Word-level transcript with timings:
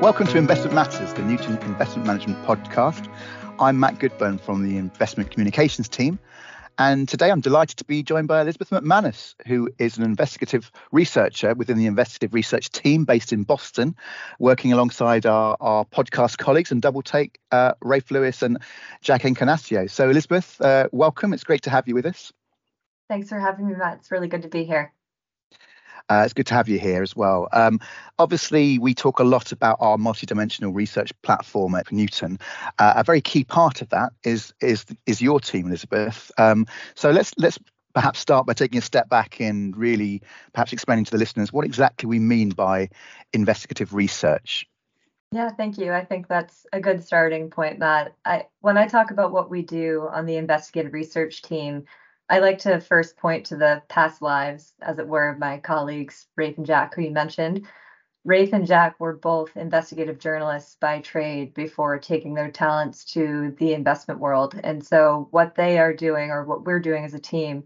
Welcome 0.00 0.28
to 0.28 0.38
Investment 0.38 0.74
Matters, 0.74 1.12
the 1.14 1.22
Newton 1.22 1.58
Investment 1.62 2.06
Management 2.06 2.46
Podcast. 2.46 3.12
I'm 3.58 3.80
Matt 3.80 3.98
Goodburn 3.98 4.38
from 4.38 4.62
the 4.62 4.78
Investment 4.78 5.32
Communications 5.32 5.88
team. 5.88 6.20
And 6.78 7.08
today 7.08 7.32
I'm 7.32 7.40
delighted 7.40 7.78
to 7.78 7.84
be 7.84 8.04
joined 8.04 8.28
by 8.28 8.40
Elizabeth 8.40 8.70
McManus, 8.70 9.34
who 9.48 9.68
is 9.78 9.98
an 9.98 10.04
investigative 10.04 10.70
researcher 10.92 11.52
within 11.52 11.78
the 11.78 11.86
investigative 11.86 12.32
research 12.32 12.70
team 12.70 13.06
based 13.06 13.32
in 13.32 13.42
Boston, 13.42 13.96
working 14.38 14.72
alongside 14.72 15.26
our, 15.26 15.56
our 15.58 15.84
podcast 15.84 16.38
colleagues 16.38 16.70
and 16.70 16.80
double 16.80 17.02
take, 17.02 17.40
uh, 17.50 17.72
Rafe 17.82 18.12
Lewis 18.12 18.40
and 18.40 18.58
Jack 19.00 19.24
Encarnacao. 19.24 19.88
So, 19.88 20.08
Elizabeth, 20.08 20.60
uh, 20.60 20.88
welcome. 20.92 21.32
It's 21.32 21.44
great 21.44 21.62
to 21.62 21.70
have 21.70 21.88
you 21.88 21.96
with 21.96 22.06
us. 22.06 22.32
Thanks 23.08 23.30
for 23.30 23.40
having 23.40 23.66
me, 23.66 23.74
Matt. 23.74 23.98
It's 23.98 24.12
really 24.12 24.28
good 24.28 24.42
to 24.42 24.48
be 24.48 24.62
here. 24.62 24.92
Uh, 26.10 26.22
it's 26.24 26.32
good 26.32 26.46
to 26.46 26.54
have 26.54 26.68
you 26.68 26.78
here 26.78 27.02
as 27.02 27.14
well. 27.14 27.48
Um, 27.52 27.80
obviously, 28.18 28.78
we 28.78 28.94
talk 28.94 29.18
a 29.18 29.24
lot 29.24 29.52
about 29.52 29.76
our 29.80 29.96
multidimensional 29.96 30.74
research 30.74 31.12
platform 31.22 31.74
at 31.74 31.92
Newton. 31.92 32.38
Uh, 32.78 32.94
a 32.96 33.04
very 33.04 33.20
key 33.20 33.44
part 33.44 33.82
of 33.82 33.88
that 33.90 34.12
is 34.24 34.52
is 34.60 34.86
is 35.06 35.20
your 35.20 35.40
team, 35.40 35.66
Elizabeth. 35.66 36.30
Um, 36.38 36.66
so 36.94 37.10
let's 37.10 37.32
let's 37.36 37.58
perhaps 37.94 38.18
start 38.20 38.46
by 38.46 38.52
taking 38.52 38.78
a 38.78 38.82
step 38.82 39.08
back 39.08 39.40
and 39.40 39.76
really 39.76 40.22
perhaps 40.52 40.72
explaining 40.72 41.04
to 41.04 41.10
the 41.10 41.18
listeners 41.18 41.52
what 41.52 41.64
exactly 41.64 42.06
we 42.06 42.18
mean 42.18 42.50
by 42.50 42.88
investigative 43.32 43.92
research. 43.94 44.66
Yeah, 45.30 45.50
thank 45.50 45.76
you. 45.76 45.92
I 45.92 46.04
think 46.04 46.26
that's 46.26 46.64
a 46.72 46.80
good 46.80 47.04
starting 47.04 47.50
point, 47.50 47.78
Matt. 47.78 48.14
I, 48.24 48.46
when 48.60 48.78
I 48.78 48.86
talk 48.86 49.10
about 49.10 49.30
what 49.30 49.50
we 49.50 49.62
do 49.62 50.08
on 50.10 50.24
the 50.24 50.36
investigative 50.36 50.94
research 50.94 51.42
team, 51.42 51.84
I 52.30 52.40
like 52.40 52.58
to 52.60 52.80
first 52.80 53.16
point 53.16 53.46
to 53.46 53.56
the 53.56 53.82
past 53.88 54.20
lives, 54.20 54.74
as 54.82 54.98
it 54.98 55.08
were, 55.08 55.30
of 55.30 55.38
my 55.38 55.58
colleagues, 55.58 56.26
Rafe 56.36 56.58
and 56.58 56.66
Jack, 56.66 56.94
who 56.94 57.02
you 57.02 57.10
mentioned. 57.10 57.66
Rafe 58.24 58.52
and 58.52 58.66
Jack 58.66 59.00
were 59.00 59.14
both 59.16 59.56
investigative 59.56 60.18
journalists 60.18 60.76
by 60.76 61.00
trade 61.00 61.54
before 61.54 61.98
taking 61.98 62.34
their 62.34 62.50
talents 62.50 63.04
to 63.12 63.54
the 63.58 63.72
investment 63.72 64.20
world. 64.20 64.60
And 64.62 64.84
so, 64.84 65.28
what 65.30 65.54
they 65.54 65.78
are 65.78 65.94
doing, 65.94 66.30
or 66.30 66.44
what 66.44 66.64
we're 66.66 66.80
doing 66.80 67.04
as 67.04 67.14
a 67.14 67.18
team, 67.18 67.64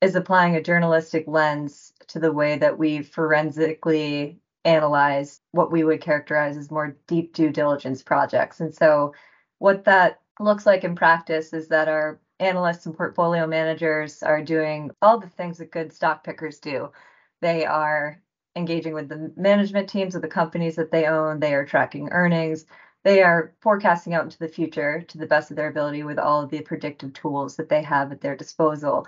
is 0.00 0.14
applying 0.14 0.56
a 0.56 0.62
journalistic 0.62 1.24
lens 1.26 1.92
to 2.08 2.18
the 2.18 2.32
way 2.32 2.56
that 2.58 2.78
we 2.78 3.02
forensically 3.02 4.40
analyze 4.64 5.40
what 5.52 5.70
we 5.72 5.84
would 5.84 6.00
characterize 6.00 6.56
as 6.56 6.70
more 6.70 6.96
deep 7.06 7.34
due 7.34 7.50
diligence 7.50 8.02
projects. 8.02 8.60
And 8.60 8.74
so, 8.74 9.12
what 9.58 9.84
that 9.84 10.20
looks 10.40 10.64
like 10.66 10.84
in 10.84 10.94
practice 10.94 11.52
is 11.52 11.68
that 11.68 11.88
our 11.88 12.20
analysts 12.40 12.86
and 12.86 12.96
portfolio 12.96 13.46
managers 13.46 14.22
are 14.22 14.42
doing 14.42 14.90
all 15.02 15.18
the 15.18 15.28
things 15.28 15.58
that 15.58 15.70
good 15.70 15.92
stock 15.92 16.24
pickers 16.24 16.58
do. 16.58 16.90
They 17.40 17.64
are 17.64 18.22
engaging 18.56 18.94
with 18.94 19.08
the 19.08 19.32
management 19.36 19.88
teams 19.88 20.14
of 20.14 20.22
the 20.22 20.28
companies 20.28 20.76
that 20.76 20.90
they 20.90 21.06
own, 21.06 21.40
they 21.40 21.54
are 21.54 21.64
tracking 21.64 22.08
earnings, 22.10 22.66
they 23.04 23.22
are 23.22 23.54
forecasting 23.60 24.14
out 24.14 24.24
into 24.24 24.38
the 24.38 24.48
future 24.48 25.02
to 25.02 25.18
the 25.18 25.26
best 25.26 25.50
of 25.50 25.56
their 25.56 25.68
ability 25.68 26.02
with 26.02 26.18
all 26.18 26.42
of 26.42 26.50
the 26.50 26.60
predictive 26.60 27.12
tools 27.12 27.56
that 27.56 27.68
they 27.68 27.82
have 27.82 28.10
at 28.12 28.20
their 28.20 28.36
disposal. 28.36 29.06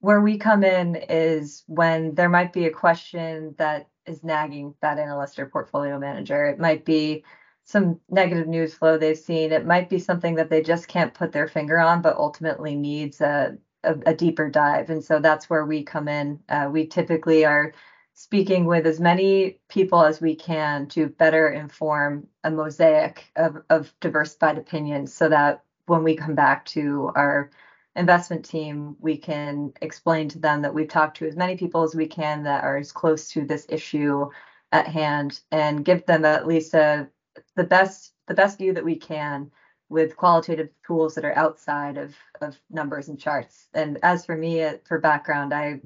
Where 0.00 0.20
we 0.20 0.38
come 0.38 0.64
in 0.64 0.96
is 0.96 1.64
when 1.66 2.14
there 2.14 2.28
might 2.28 2.52
be 2.52 2.66
a 2.66 2.70
question 2.70 3.54
that 3.58 3.88
is 4.06 4.24
nagging 4.24 4.74
that 4.82 4.98
analyst 4.98 5.38
or 5.38 5.46
portfolio 5.46 5.98
manager. 5.98 6.46
It 6.46 6.58
might 6.58 6.84
be 6.84 7.24
some 7.70 8.00
negative 8.08 8.48
news 8.48 8.74
flow 8.74 8.98
they've 8.98 9.16
seen. 9.16 9.52
It 9.52 9.64
might 9.64 9.88
be 9.88 9.98
something 9.98 10.34
that 10.34 10.50
they 10.50 10.62
just 10.62 10.88
can't 10.88 11.14
put 11.14 11.30
their 11.32 11.46
finger 11.46 11.78
on, 11.78 12.02
but 12.02 12.16
ultimately 12.16 12.74
needs 12.74 13.20
a, 13.20 13.56
a, 13.84 13.96
a 14.06 14.14
deeper 14.14 14.50
dive. 14.50 14.90
And 14.90 15.02
so 15.02 15.20
that's 15.20 15.48
where 15.48 15.64
we 15.64 15.84
come 15.84 16.08
in. 16.08 16.40
Uh, 16.48 16.68
we 16.70 16.86
typically 16.86 17.44
are 17.44 17.72
speaking 18.14 18.66
with 18.66 18.86
as 18.86 18.98
many 19.00 19.60
people 19.68 20.02
as 20.04 20.20
we 20.20 20.34
can 20.34 20.86
to 20.88 21.08
better 21.08 21.48
inform 21.48 22.26
a 22.44 22.50
mosaic 22.50 23.30
of, 23.36 23.62
of 23.70 23.94
diversified 24.00 24.58
opinions 24.58 25.14
so 25.14 25.28
that 25.28 25.62
when 25.86 26.02
we 26.02 26.16
come 26.16 26.34
back 26.34 26.64
to 26.66 27.12
our 27.14 27.50
investment 27.96 28.44
team, 28.44 28.96
we 29.00 29.16
can 29.16 29.72
explain 29.80 30.28
to 30.28 30.38
them 30.38 30.60
that 30.62 30.74
we've 30.74 30.88
talked 30.88 31.16
to 31.18 31.26
as 31.26 31.36
many 31.36 31.56
people 31.56 31.82
as 31.82 31.94
we 31.94 32.06
can 32.06 32.42
that 32.42 32.64
are 32.64 32.76
as 32.76 32.92
close 32.92 33.28
to 33.30 33.44
this 33.44 33.66
issue 33.68 34.28
at 34.72 34.86
hand 34.86 35.40
and 35.52 35.84
give 35.84 36.04
them 36.06 36.24
at 36.24 36.46
least 36.46 36.74
a 36.74 37.08
the 37.56 37.64
best 37.64 38.14
the 38.26 38.34
best 38.34 38.58
view 38.58 38.72
that 38.74 38.84
we 38.84 38.96
can 38.96 39.50
with 39.88 40.16
qualitative 40.16 40.68
tools 40.86 41.14
that 41.14 41.24
are 41.24 41.36
outside 41.36 41.98
of 41.98 42.16
of 42.40 42.58
numbers 42.70 43.08
and 43.08 43.18
charts. 43.18 43.68
And 43.74 43.98
as 44.02 44.24
for 44.24 44.36
me, 44.36 44.62
uh, 44.62 44.78
for 44.86 44.98
background, 44.98 45.52
I 45.52 45.80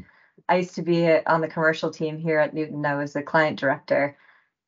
I 0.48 0.56
used 0.56 0.74
to 0.76 0.82
be 0.82 1.08
on 1.26 1.40
the 1.40 1.48
commercial 1.48 1.90
team 1.90 2.18
here 2.18 2.38
at 2.38 2.54
Newton. 2.54 2.84
I 2.86 2.96
was 2.96 3.16
a 3.16 3.22
client 3.22 3.58
director, 3.58 4.16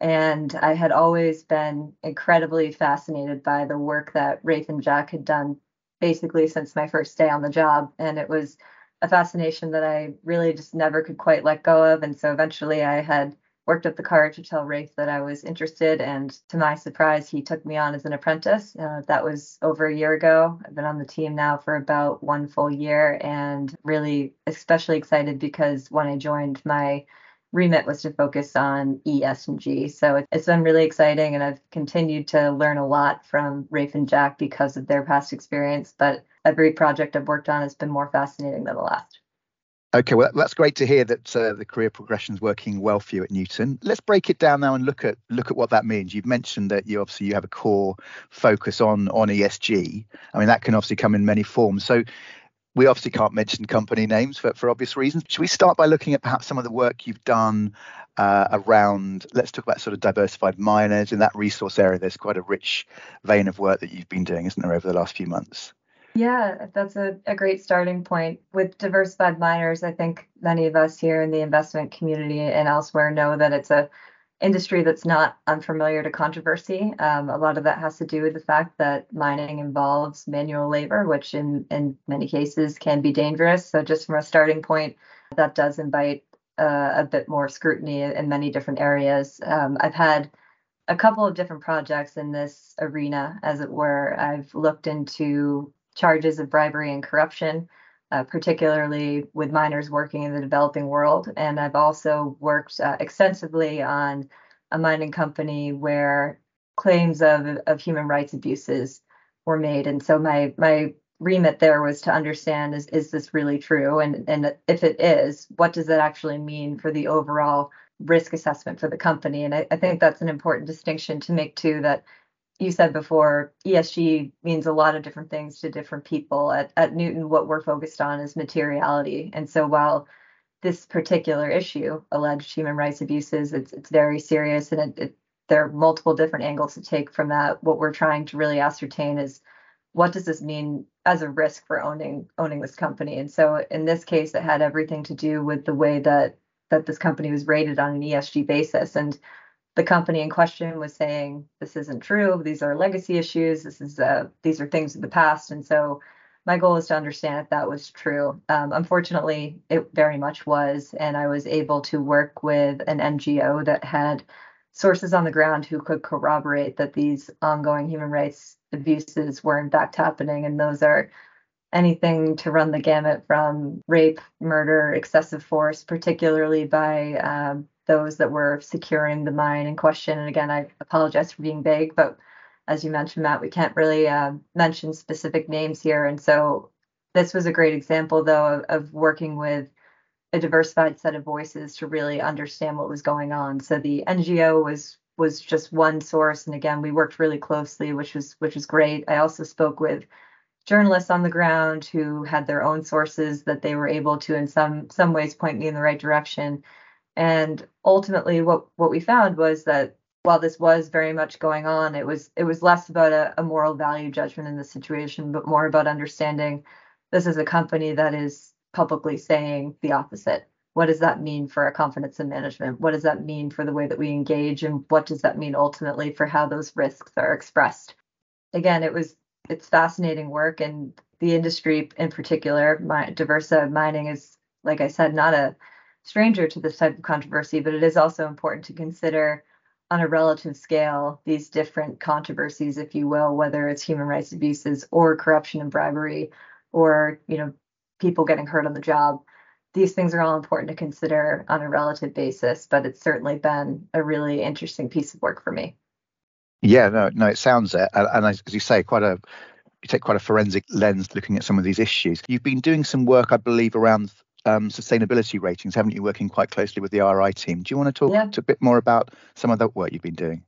and 0.01 0.55
I 0.57 0.75
had 0.75 0.93
always 0.93 1.43
been 1.45 1.93
incredibly 2.03 2.73
fascinated 2.73 3.43
by 3.43 3.65
the 3.67 3.79
work 3.79 4.13
that 4.13 4.41
Rafe 4.43 4.69
and 4.69 4.83
Jack 4.83 5.11
had 5.11 5.25
done, 5.25 5.59
basically 6.01 6.47
since 6.49 6.77
my 6.77 6.87
first 6.89 7.17
day 7.19 7.29
on 7.31 7.43
the 7.43 7.51
job. 7.51 7.93
And 7.99 8.19
it 8.19 8.29
was 8.29 8.57
a 9.03 9.09
fascination 9.09 9.71
that 9.73 9.85
I 9.85 10.15
really 10.25 10.53
just 10.55 10.75
never 10.75 11.03
could 11.03 11.19
quite 11.19 11.45
let 11.45 11.63
go 11.63 11.85
of. 11.85 12.03
And 12.03 12.19
so 12.19 12.33
eventually, 12.33 12.83
I 12.85 13.01
had 13.03 13.37
worked 13.67 13.87
up 13.87 13.97
the 13.97 14.03
courage 14.03 14.37
to 14.37 14.43
tell 14.43 14.65
Rafe 14.65 14.95
that 14.97 15.09
I 15.09 15.21
was 15.21 15.45
interested. 15.45 16.01
And 16.01 16.31
to 16.49 16.57
my 16.57 16.75
surprise, 16.75 17.29
he 17.29 17.43
took 17.43 17.65
me 17.67 17.77
on 17.77 17.95
as 17.95 18.05
an 18.05 18.13
apprentice. 18.13 18.77
Uh, 18.77 19.03
that 19.09 19.25
was 19.25 19.59
over 19.63 19.87
a 19.87 19.95
year 19.95 20.13
ago. 20.13 20.59
I've 20.65 20.75
been 20.75 20.85
on 20.85 20.99
the 20.99 21.05
team 21.05 21.35
now 21.35 21.57
for 21.57 21.77
about 21.77 22.23
one 22.23 22.47
full 22.47 22.71
year 22.71 23.19
and 23.23 23.75
really 23.83 24.35
especially 24.47 24.97
excited 24.97 25.39
because 25.39 25.91
when 25.91 26.07
I 26.07 26.17
joined, 26.17 26.63
my 26.65 27.05
remit 27.53 27.87
was 27.87 28.03
to 28.03 28.13
focus 28.13 28.55
on 28.55 29.01
E, 29.07 29.25
S, 29.25 29.49
and 29.49 29.59
G. 29.59 29.89
So 29.89 30.25
it's 30.31 30.47
been 30.47 30.63
really 30.63 30.85
exciting, 30.85 31.35
and 31.35 31.43
I've 31.43 31.61
continued 31.71 32.29
to 32.29 32.51
learn 32.51 32.77
a 32.77 32.87
lot 32.87 33.25
from 33.27 33.67
Rafe 33.71 33.95
and 33.95 34.09
Jack 34.09 34.39
because 34.39 34.77
of 34.77 34.87
their 34.87 35.03
past 35.03 35.33
experience. 35.33 35.95
But 35.97 36.25
every 36.45 36.73
project 36.73 37.17
I've 37.17 37.29
worked 37.29 37.49
on 37.49 37.63
has 37.63 37.75
been 37.75 37.91
more 37.91 38.11
fascinating 38.11 38.65
than 38.65 38.77
the 38.77 38.83
last. 38.83 39.21
Okay, 39.97 40.15
well, 40.15 40.31
that's 40.35 40.53
great 40.53 40.77
to 40.77 40.87
hear 40.87 41.05
that 41.05 41.35
uh, 41.35 41.55
the 41.55 41.65
career 41.65 41.89
progression 41.89 42.35
is 42.35 42.41
working 42.43 42.83
well 42.83 43.01
for 43.01 43.17
you 43.17 43.23
at 43.23 43.31
Newton. 43.31 43.79
Let's 43.83 44.01
break 44.01 44.29
it 44.29 44.39
down 44.39 44.61
now 44.61 44.75
and 44.75 44.85
look 44.85 45.07
at 45.07 45.17
look 45.31 45.51
at 45.51 45.57
what 45.57 45.71
that 45.71 45.87
means. 45.87 46.13
You've 46.13 46.27
mentioned 46.27 46.71
that 46.71 46.87
you 46.87 47.01
obviously 47.01 47.29
you 47.29 47.33
have 47.33 47.45
a 47.45 47.49
core 47.49 47.97
focus 48.29 48.83
on 48.83 49.09
on 49.09 49.29
ESG. 49.29 50.05
I 50.35 50.39
mean, 50.39 50.49
that 50.49 50.61
can 50.61 50.75
obviously 50.75 50.97
come 50.97 51.15
in 51.15 51.25
many 51.25 51.43
forms. 51.43 51.83
So 51.83 52.05
we 52.75 52.87
obviously 52.87 53.11
can't 53.13 53.33
mention 53.33 53.65
company 53.65 54.07
names 54.07 54.37
for, 54.37 54.53
for 54.53 54.69
obvious 54.69 54.99
reasons. 54.99 55.25
Should 55.29 55.41
we 55.41 55.47
start 55.47 55.79
by 55.79 55.87
looking 55.87 56.13
at 56.13 56.21
perhaps 56.21 56.47
some 56.47 56.59
of 56.59 56.65
the 56.65 56.71
work 56.71 57.07
you've 57.07 57.25
done 57.25 57.75
uh, 58.19 58.49
around, 58.53 59.25
let's 59.33 59.51
talk 59.51 59.65
about 59.65 59.81
sort 59.81 59.95
of 59.95 60.01
diversified 60.01 60.59
miners 60.59 61.11
in 61.11 61.21
that 61.21 61.35
resource 61.35 61.79
area? 61.79 61.99
There's 61.99 62.19
quite 62.19 62.37
a 62.37 62.43
rich 62.43 62.87
vein 63.25 63.49
of 63.49 63.59
work 63.59 63.81
that 63.81 63.93
you've 63.93 64.11
been 64.11 64.25
doing, 64.25 64.45
isn't 64.45 64.63
there, 64.63 64.75
over 64.75 64.87
the 64.87 64.95
last 64.95 65.17
few 65.17 65.27
months? 65.27 65.73
Yeah, 66.17 66.69
that's 66.73 66.97
a, 66.97 67.19
a 67.27 67.35
great 67.35 67.63
starting 67.63 68.03
point. 68.03 68.41
With 68.55 68.79
diversified 68.79 69.39
miners, 69.39 69.83
I 69.83 69.93
think 69.93 70.29
many 70.41 70.65
of 70.65 70.75
us 70.75 70.99
here 70.99 71.21
in 71.21 71.31
the 71.31 71.41
investment 71.43 71.91
community 71.93 72.41
and 72.41 72.67
elsewhere 72.67 73.11
know 73.11 73.37
that 73.37 73.53
it's 73.53 73.71
a 73.71 73.91
industry 74.41 74.83
that's 74.83 75.05
not 75.05 75.37
unfamiliar 75.47 76.03
to 76.03 76.11
controversy. 76.11 76.95
Um, 77.01 77.29
a 77.29 77.37
lot 77.37 77.59
of 77.59 77.65
that 77.65 77.79
has 77.81 77.99
to 77.99 78.07
do 78.07 78.23
with 78.23 78.33
the 78.33 78.41
fact 78.41 78.79
that 78.79 79.13
mining 79.13 79.59
involves 79.59 80.27
manual 80.27 80.71
labor, 80.71 81.07
which 81.07 81.35
in, 81.35 81.67
in 81.71 81.99
many 82.09 82.27
cases 82.27 82.79
can 82.79 83.03
be 83.03 83.13
dangerous. 83.13 83.67
So 83.67 83.83
just 83.83 84.07
from 84.07 84.15
a 84.15 84.23
starting 84.23 84.63
point, 84.63 84.97
that 85.37 85.55
does 85.55 85.79
invite 85.79 86.25
uh, 86.59 86.93
a 86.97 87.05
bit 87.05 87.29
more 87.29 87.49
scrutiny 87.49 88.01
in 88.01 88.29
many 88.29 88.51
different 88.51 88.81
areas. 88.81 89.39
Um, 89.45 89.77
I've 89.81 89.95
had 89.95 90.31
a 90.89 90.97
couple 90.97 91.27
of 91.27 91.35
different 91.35 91.63
projects 91.63 92.17
in 92.17 92.33
this 92.33 92.75
arena, 92.81 93.39
as 93.43 93.61
it 93.61 93.71
were. 93.71 94.19
I've 94.19 94.55
looked 94.55 94.87
into 94.87 95.75
charges 95.97 96.39
of 96.39 96.51
bribery 96.51 96.93
and 96.93 97.03
corruption, 97.03 97.69
uh, 98.13 98.23
particularly 98.23 99.25
with 99.35 99.51
miners 99.51 99.91
working 99.91 100.23
in 100.23 100.35
the 100.35 100.41
developing 100.41 100.87
world. 100.87 101.29
And 101.37 101.59
I've 101.59 101.75
also 101.75 102.37
worked 102.39 102.79
uh, 102.81 102.97
extensively 103.01 103.83
on 103.83 104.29
a 104.71 104.79
mining 104.79 105.13
company 105.13 105.73
where 105.73 106.41
claims 106.77 107.23
of, 107.23 107.47
of 107.67 107.81
human 107.81 108.07
rights 108.07 108.35
abuses 108.35 109.03
were 109.47 109.59
made. 109.59 109.87
And 109.87 110.03
so 110.03 110.19
my 110.19 110.55
my 110.59 110.95
remit 111.19 111.59
there 111.59 111.83
was 111.83 112.03
to 112.03 112.13
understand 112.13 112.75
is 112.75 112.87
is 112.89 113.11
this 113.11 113.33
really 113.35 113.59
true? 113.59 114.01
And 114.01 114.29
and 114.29 114.55
if 114.69 114.85
it 114.85 115.01
is, 115.01 115.47
what 115.57 115.73
does 115.73 115.87
that 115.87 116.01
actually 116.01 116.39
mean 116.39 116.79
for 116.79 116.93
the 116.93 117.09
overall 117.09 117.71
risk 118.01 118.33
assessment 118.35 118.79
for 118.81 118.89
the 118.89 118.99
company? 118.99 119.45
And 119.45 119.55
I, 119.55 119.67
I 119.71 119.77
think 119.77 120.01
that's 120.01 120.21
an 120.21 120.29
important 120.29 120.67
distinction 120.67 121.21
to 121.21 121.33
make 121.33 121.57
too 121.57 121.81
that 121.83 122.05
you 122.59 122.71
said 122.71 122.93
before, 122.93 123.53
ESG 123.67 124.33
means 124.43 124.67
a 124.67 124.73
lot 124.73 124.95
of 124.95 125.03
different 125.03 125.31
things 125.31 125.61
to 125.61 125.71
different 125.71 126.05
people. 126.05 126.53
At, 126.53 126.73
at 126.77 126.95
Newton, 126.95 127.29
what 127.29 127.49
we're 127.49 127.63
focused 127.63 128.01
on 128.01 128.21
is 128.21 128.37
materiality. 128.37 129.31
And 129.33 129.49
so 129.49 129.67
while 129.67 130.09
this 130.63 130.87
particular 130.87 131.51
issue, 131.51 132.03
alleged 132.11 132.55
human 132.55 132.77
rights 132.77 133.01
abuses, 133.01 133.53
it's 133.53 133.73
it's 133.73 133.91
very 133.91 134.19
serious 134.19 134.73
and 134.73 134.99
it, 134.99 135.03
it, 135.03 135.17
there 135.49 135.65
are 135.65 135.69
multiple 135.69 136.15
different 136.15 136.45
angles 136.45 136.75
to 136.75 136.83
take 136.83 137.11
from 137.13 137.29
that. 137.29 137.63
What 137.63 137.79
we're 137.79 137.93
trying 137.93 138.25
to 138.27 138.37
really 138.37 138.61
ascertain 138.61 139.19
is 139.19 139.43
what 139.93 140.13
does 140.13 140.25
this 140.25 140.43
mean 140.43 140.87
as 141.05 141.23
a 141.23 141.29
risk 141.29 141.67
for 141.67 141.83
owning 141.83 142.29
owning 142.39 142.61
this 142.61 142.75
company? 142.75 143.19
And 143.19 143.31
so 143.31 143.65
in 143.71 143.85
this 143.85 144.05
case, 144.05 144.35
it 144.35 144.43
had 144.43 144.63
everything 144.63 145.03
to 145.05 145.15
do 145.15 145.45
with 145.45 145.65
the 145.65 145.75
way 145.75 146.01
that 146.01 146.39
that 146.71 146.87
this 146.87 146.99
company 146.99 147.31
was 147.31 147.47
rated 147.47 147.79
on 147.79 147.97
an 147.97 148.03
ESG 148.03 148.47
basis. 148.47 148.97
And 148.97 149.19
the 149.77 149.85
company 149.85 150.21
in 150.23 150.31
question 150.31 150.79
was 150.79 150.95
saying 150.95 151.47
this 151.61 151.77
isn't 151.77 152.01
true. 152.01 152.43
These 152.45 152.63
are 152.63 152.77
legacy 152.77 153.19
issues. 153.19 153.63
This 153.63 153.81
is 153.81 154.01
uh, 154.01 154.29
these 154.43 154.61
are 154.61 154.67
things 154.69 154.97
of 154.97 155.03
the 155.03 155.09
past. 155.09 155.51
And 155.51 155.65
so 155.65 156.01
my 156.47 156.59
goal 156.59 156.77
is 156.77 156.87
to 156.89 156.97
understand 156.97 157.41
if 157.41 157.51
that 157.51 157.69
was 157.69 157.91
true. 157.91 158.41
Um, 158.49 158.73
unfortunately 158.73 159.61
it 159.71 159.89
very 159.93 160.17
much 160.19 160.47
was 160.47 160.95
and 160.99 161.17
i 161.17 161.27
was 161.29 161.47
able 161.47 161.81
to 161.83 162.01
work 162.01 162.43
with 162.43 162.83
an 162.89 162.99
ngo 162.99 163.65
that 163.65 163.85
had 163.85 164.25
sources 164.73 165.15
on 165.15 165.25
the 165.25 165.31
ground 165.33 165.67
who 165.67 165.81
could 165.81 166.03
corroborate 166.03 166.77
that 166.77 166.93
these 166.93 167.31
ongoing 167.43 167.89
human 167.89 168.11
rights 168.11 168.57
abuses 168.73 169.43
were 169.45 169.59
in 169.59 169.71
fact 169.71 169.97
happening 169.97 170.45
and 170.47 170.61
those 170.61 170.83
are 170.83 171.11
anything 171.73 172.37
to 172.37 172.51
run 172.51 172.71
the 172.71 172.81
gamut 172.81 173.25
from 173.27 173.83
rape 173.89 174.21
murder 174.41 174.93
excessive 174.95 175.43
force 175.43 175.85
particularly 175.85 176.65
by 176.67 177.15
um, 177.17 177.69
those 177.87 178.17
that 178.19 178.31
were 178.31 178.61
securing 178.61 179.25
the 179.25 179.31
mine 179.31 179.67
in 179.67 179.77
question. 179.77 180.19
And 180.19 180.29
again, 180.29 180.51
I 180.51 180.69
apologize 180.81 181.33
for 181.33 181.43
being 181.43 181.63
vague, 181.63 181.95
but 181.95 182.19
as 182.69 182.85
you 182.85 182.91
mentioned, 182.91 183.23
Matt, 183.23 183.41
we 183.41 183.49
can't 183.49 183.77
really 183.77 184.09
uh, 184.09 184.33
mention 184.55 184.93
specific 184.93 185.49
names 185.49 185.81
here. 185.81 186.05
And 186.05 186.21
so 186.21 186.71
this 187.15 187.33
was 187.33 187.47
a 187.47 187.53
great 187.53 187.75
example, 187.75 188.25
though, 188.25 188.47
of, 188.47 188.65
of 188.69 188.93
working 188.93 189.37
with 189.37 189.69
a 190.33 190.39
diversified 190.41 190.99
set 190.99 191.15
of 191.15 191.25
voices 191.25 191.77
to 191.77 191.87
really 191.87 192.21
understand 192.21 192.77
what 192.77 192.89
was 192.89 193.03
going 193.03 193.33
on. 193.33 193.61
So 193.61 193.79
the 193.79 194.05
NGO 194.07 194.63
was 194.65 194.99
was 195.17 195.41
just 195.41 195.73
one 195.73 196.01
source, 196.03 196.47
and 196.47 196.55
again, 196.55 196.83
we 196.83 196.93
worked 196.93 197.19
really 197.19 197.39
closely, 197.39 197.93
which 197.95 198.15
was 198.15 198.37
which 198.39 198.55
was 198.55 198.67
great. 198.67 199.05
I 199.09 199.17
also 199.19 199.45
spoke 199.45 199.81
with 199.81 200.05
journalists 200.67 201.11
on 201.11 201.23
the 201.23 201.31
ground 201.31 201.87
who 201.87 202.25
had 202.25 202.47
their 202.47 202.63
own 202.63 202.85
sources 202.85 203.45
that 203.45 203.63
they 203.63 203.75
were 203.77 203.89
able 203.89 204.19
to, 204.19 204.35
in 204.35 204.47
some 204.47 204.91
some 204.91 205.13
ways, 205.13 205.35
point 205.35 205.59
me 205.59 205.69
in 205.69 205.75
the 205.75 205.81
right 205.81 205.99
direction. 205.99 206.63
And 207.17 207.67
ultimately, 207.85 208.43
what 208.43 208.67
what 208.77 208.91
we 208.91 209.01
found 209.01 209.37
was 209.37 209.65
that 209.65 209.97
while 210.23 210.39
this 210.41 210.59
was 210.59 210.89
very 210.89 211.13
much 211.13 211.39
going 211.39 211.67
on, 211.67 211.95
it 211.95 212.07
was 212.07 212.31
it 212.37 212.45
was 212.45 212.63
less 212.63 212.89
about 212.89 213.13
a, 213.13 213.35
a 213.39 213.43
moral 213.43 213.75
value 213.75 214.11
judgment 214.11 214.49
in 214.49 214.57
the 214.57 214.65
situation, 214.65 215.33
but 215.33 215.47
more 215.47 215.67
about 215.67 215.87
understanding 215.87 216.65
this 217.13 217.27
is 217.27 217.37
a 217.37 217.45
company 217.45 217.93
that 217.93 218.15
is 218.15 218.53
publicly 218.73 219.17
saying 219.17 219.75
the 219.83 219.93
opposite. 219.93 220.49
What 220.75 220.87
does 220.87 220.99
that 220.99 221.23
mean 221.23 221.49
for 221.49 221.63
our 221.65 221.73
confidence 221.73 222.21
in 222.21 222.29
management? 222.29 222.81
What 222.81 222.91
does 222.91 223.05
that 223.05 223.25
mean 223.25 223.51
for 223.51 223.65
the 223.65 223.73
way 223.73 223.87
that 223.87 223.99
we 223.99 224.11
engage? 224.11 224.63
And 224.63 224.85
what 224.91 225.07
does 225.07 225.23
that 225.23 225.39
mean 225.39 225.55
ultimately 225.55 226.13
for 226.13 226.27
how 226.27 226.47
those 226.47 226.77
risks 226.77 227.13
are 227.17 227.33
expressed? 227.33 227.95
Again, 228.53 228.83
it 228.83 228.93
was 228.93 229.17
it's 229.49 229.69
fascinating 229.69 230.29
work 230.29 230.61
and 230.61 230.93
the 231.21 231.35
industry 231.35 231.89
in 231.97 232.11
particular, 232.11 232.79
my 232.81 233.07
Diversa 233.07 233.71
mining 233.71 234.09
is, 234.09 234.37
like 234.65 234.81
I 234.81 234.89
said, 234.89 235.15
not 235.15 235.35
a 235.35 235.57
stranger 236.07 236.47
to 236.47 236.61
this 236.61 236.79
type 236.79 236.97
of 236.97 237.03
controversy, 237.03 237.59
but 237.61 237.75
it 237.75 237.83
is 237.83 237.97
also 237.97 238.27
important 238.27 238.65
to 238.65 238.73
consider 238.73 239.45
on 239.91 240.01
a 240.01 240.07
relative 240.07 240.57
scale 240.57 241.21
these 241.25 241.51
different 241.51 241.99
controversies, 241.99 242.79
if 242.79 242.95
you 242.95 243.09
will, 243.09 243.37
whether 243.37 243.69
it's 243.69 243.83
human 243.83 244.07
rights 244.07 244.33
abuses 244.33 244.87
or 244.93 245.17
corruption 245.17 245.61
and 245.61 245.71
bribery 245.71 246.31
or, 246.73 247.21
you 247.27 247.37
know, 247.37 247.53
people 247.99 248.25
getting 248.25 248.47
hurt 248.47 248.67
on 248.67 248.73
the 248.73 248.81
job. 248.81 249.21
These 249.75 249.93
things 249.93 250.15
are 250.15 250.21
all 250.21 250.37
important 250.37 250.69
to 250.69 250.77
consider 250.77 251.45
on 251.49 251.61
a 251.61 251.69
relative 251.69 252.15
basis, 252.15 252.69
but 252.71 252.87
it's 252.87 253.01
certainly 253.01 253.37
been 253.39 253.89
a 253.93 254.03
really 254.03 254.43
interesting 254.43 254.89
piece 254.89 255.13
of 255.13 255.23
work 255.23 255.43
for 255.43 255.53
me. 255.53 255.77
Yeah, 256.63 256.89
no, 256.89 257.11
no, 257.13 257.27
it 257.27 257.39
sounds 257.39 257.75
it, 257.75 257.89
and 257.95 258.25
as 258.25 258.43
you 258.49 258.61
say, 258.61 258.83
quite 258.83 259.03
a 259.03 259.19
you 259.83 259.89
take 259.89 260.03
quite 260.03 260.17
a 260.17 260.21
forensic 260.21 260.65
lens 260.71 261.15
looking 261.15 261.37
at 261.37 261.45
some 261.45 261.59
of 261.59 261.65
these 261.65 261.79
issues. 261.79 262.23
You've 262.29 262.43
been 262.43 262.61
doing 262.61 262.83
some 262.83 263.05
work, 263.05 263.31
I 263.31 263.37
believe, 263.37 263.77
around 263.77 264.13
um, 264.47 264.69
sustainability 264.69 265.41
ratings, 265.41 265.75
haven't 265.75 265.93
you? 265.93 266.03
Working 266.03 266.29
quite 266.29 266.51
closely 266.51 266.81
with 266.81 266.93
the 266.93 267.01
RI 267.01 267.33
team. 267.33 267.63
Do 267.63 267.73
you 267.73 267.77
want 267.77 267.95
to 267.95 267.99
talk 267.99 268.13
yeah. 268.13 268.31
a 268.37 268.43
bit 268.43 268.63
more 268.63 268.79
about 268.79 269.11
some 269.35 269.51
of 269.51 269.59
that 269.59 269.75
work 269.75 269.93
you've 269.93 270.03
been 270.03 270.15
doing? 270.15 270.43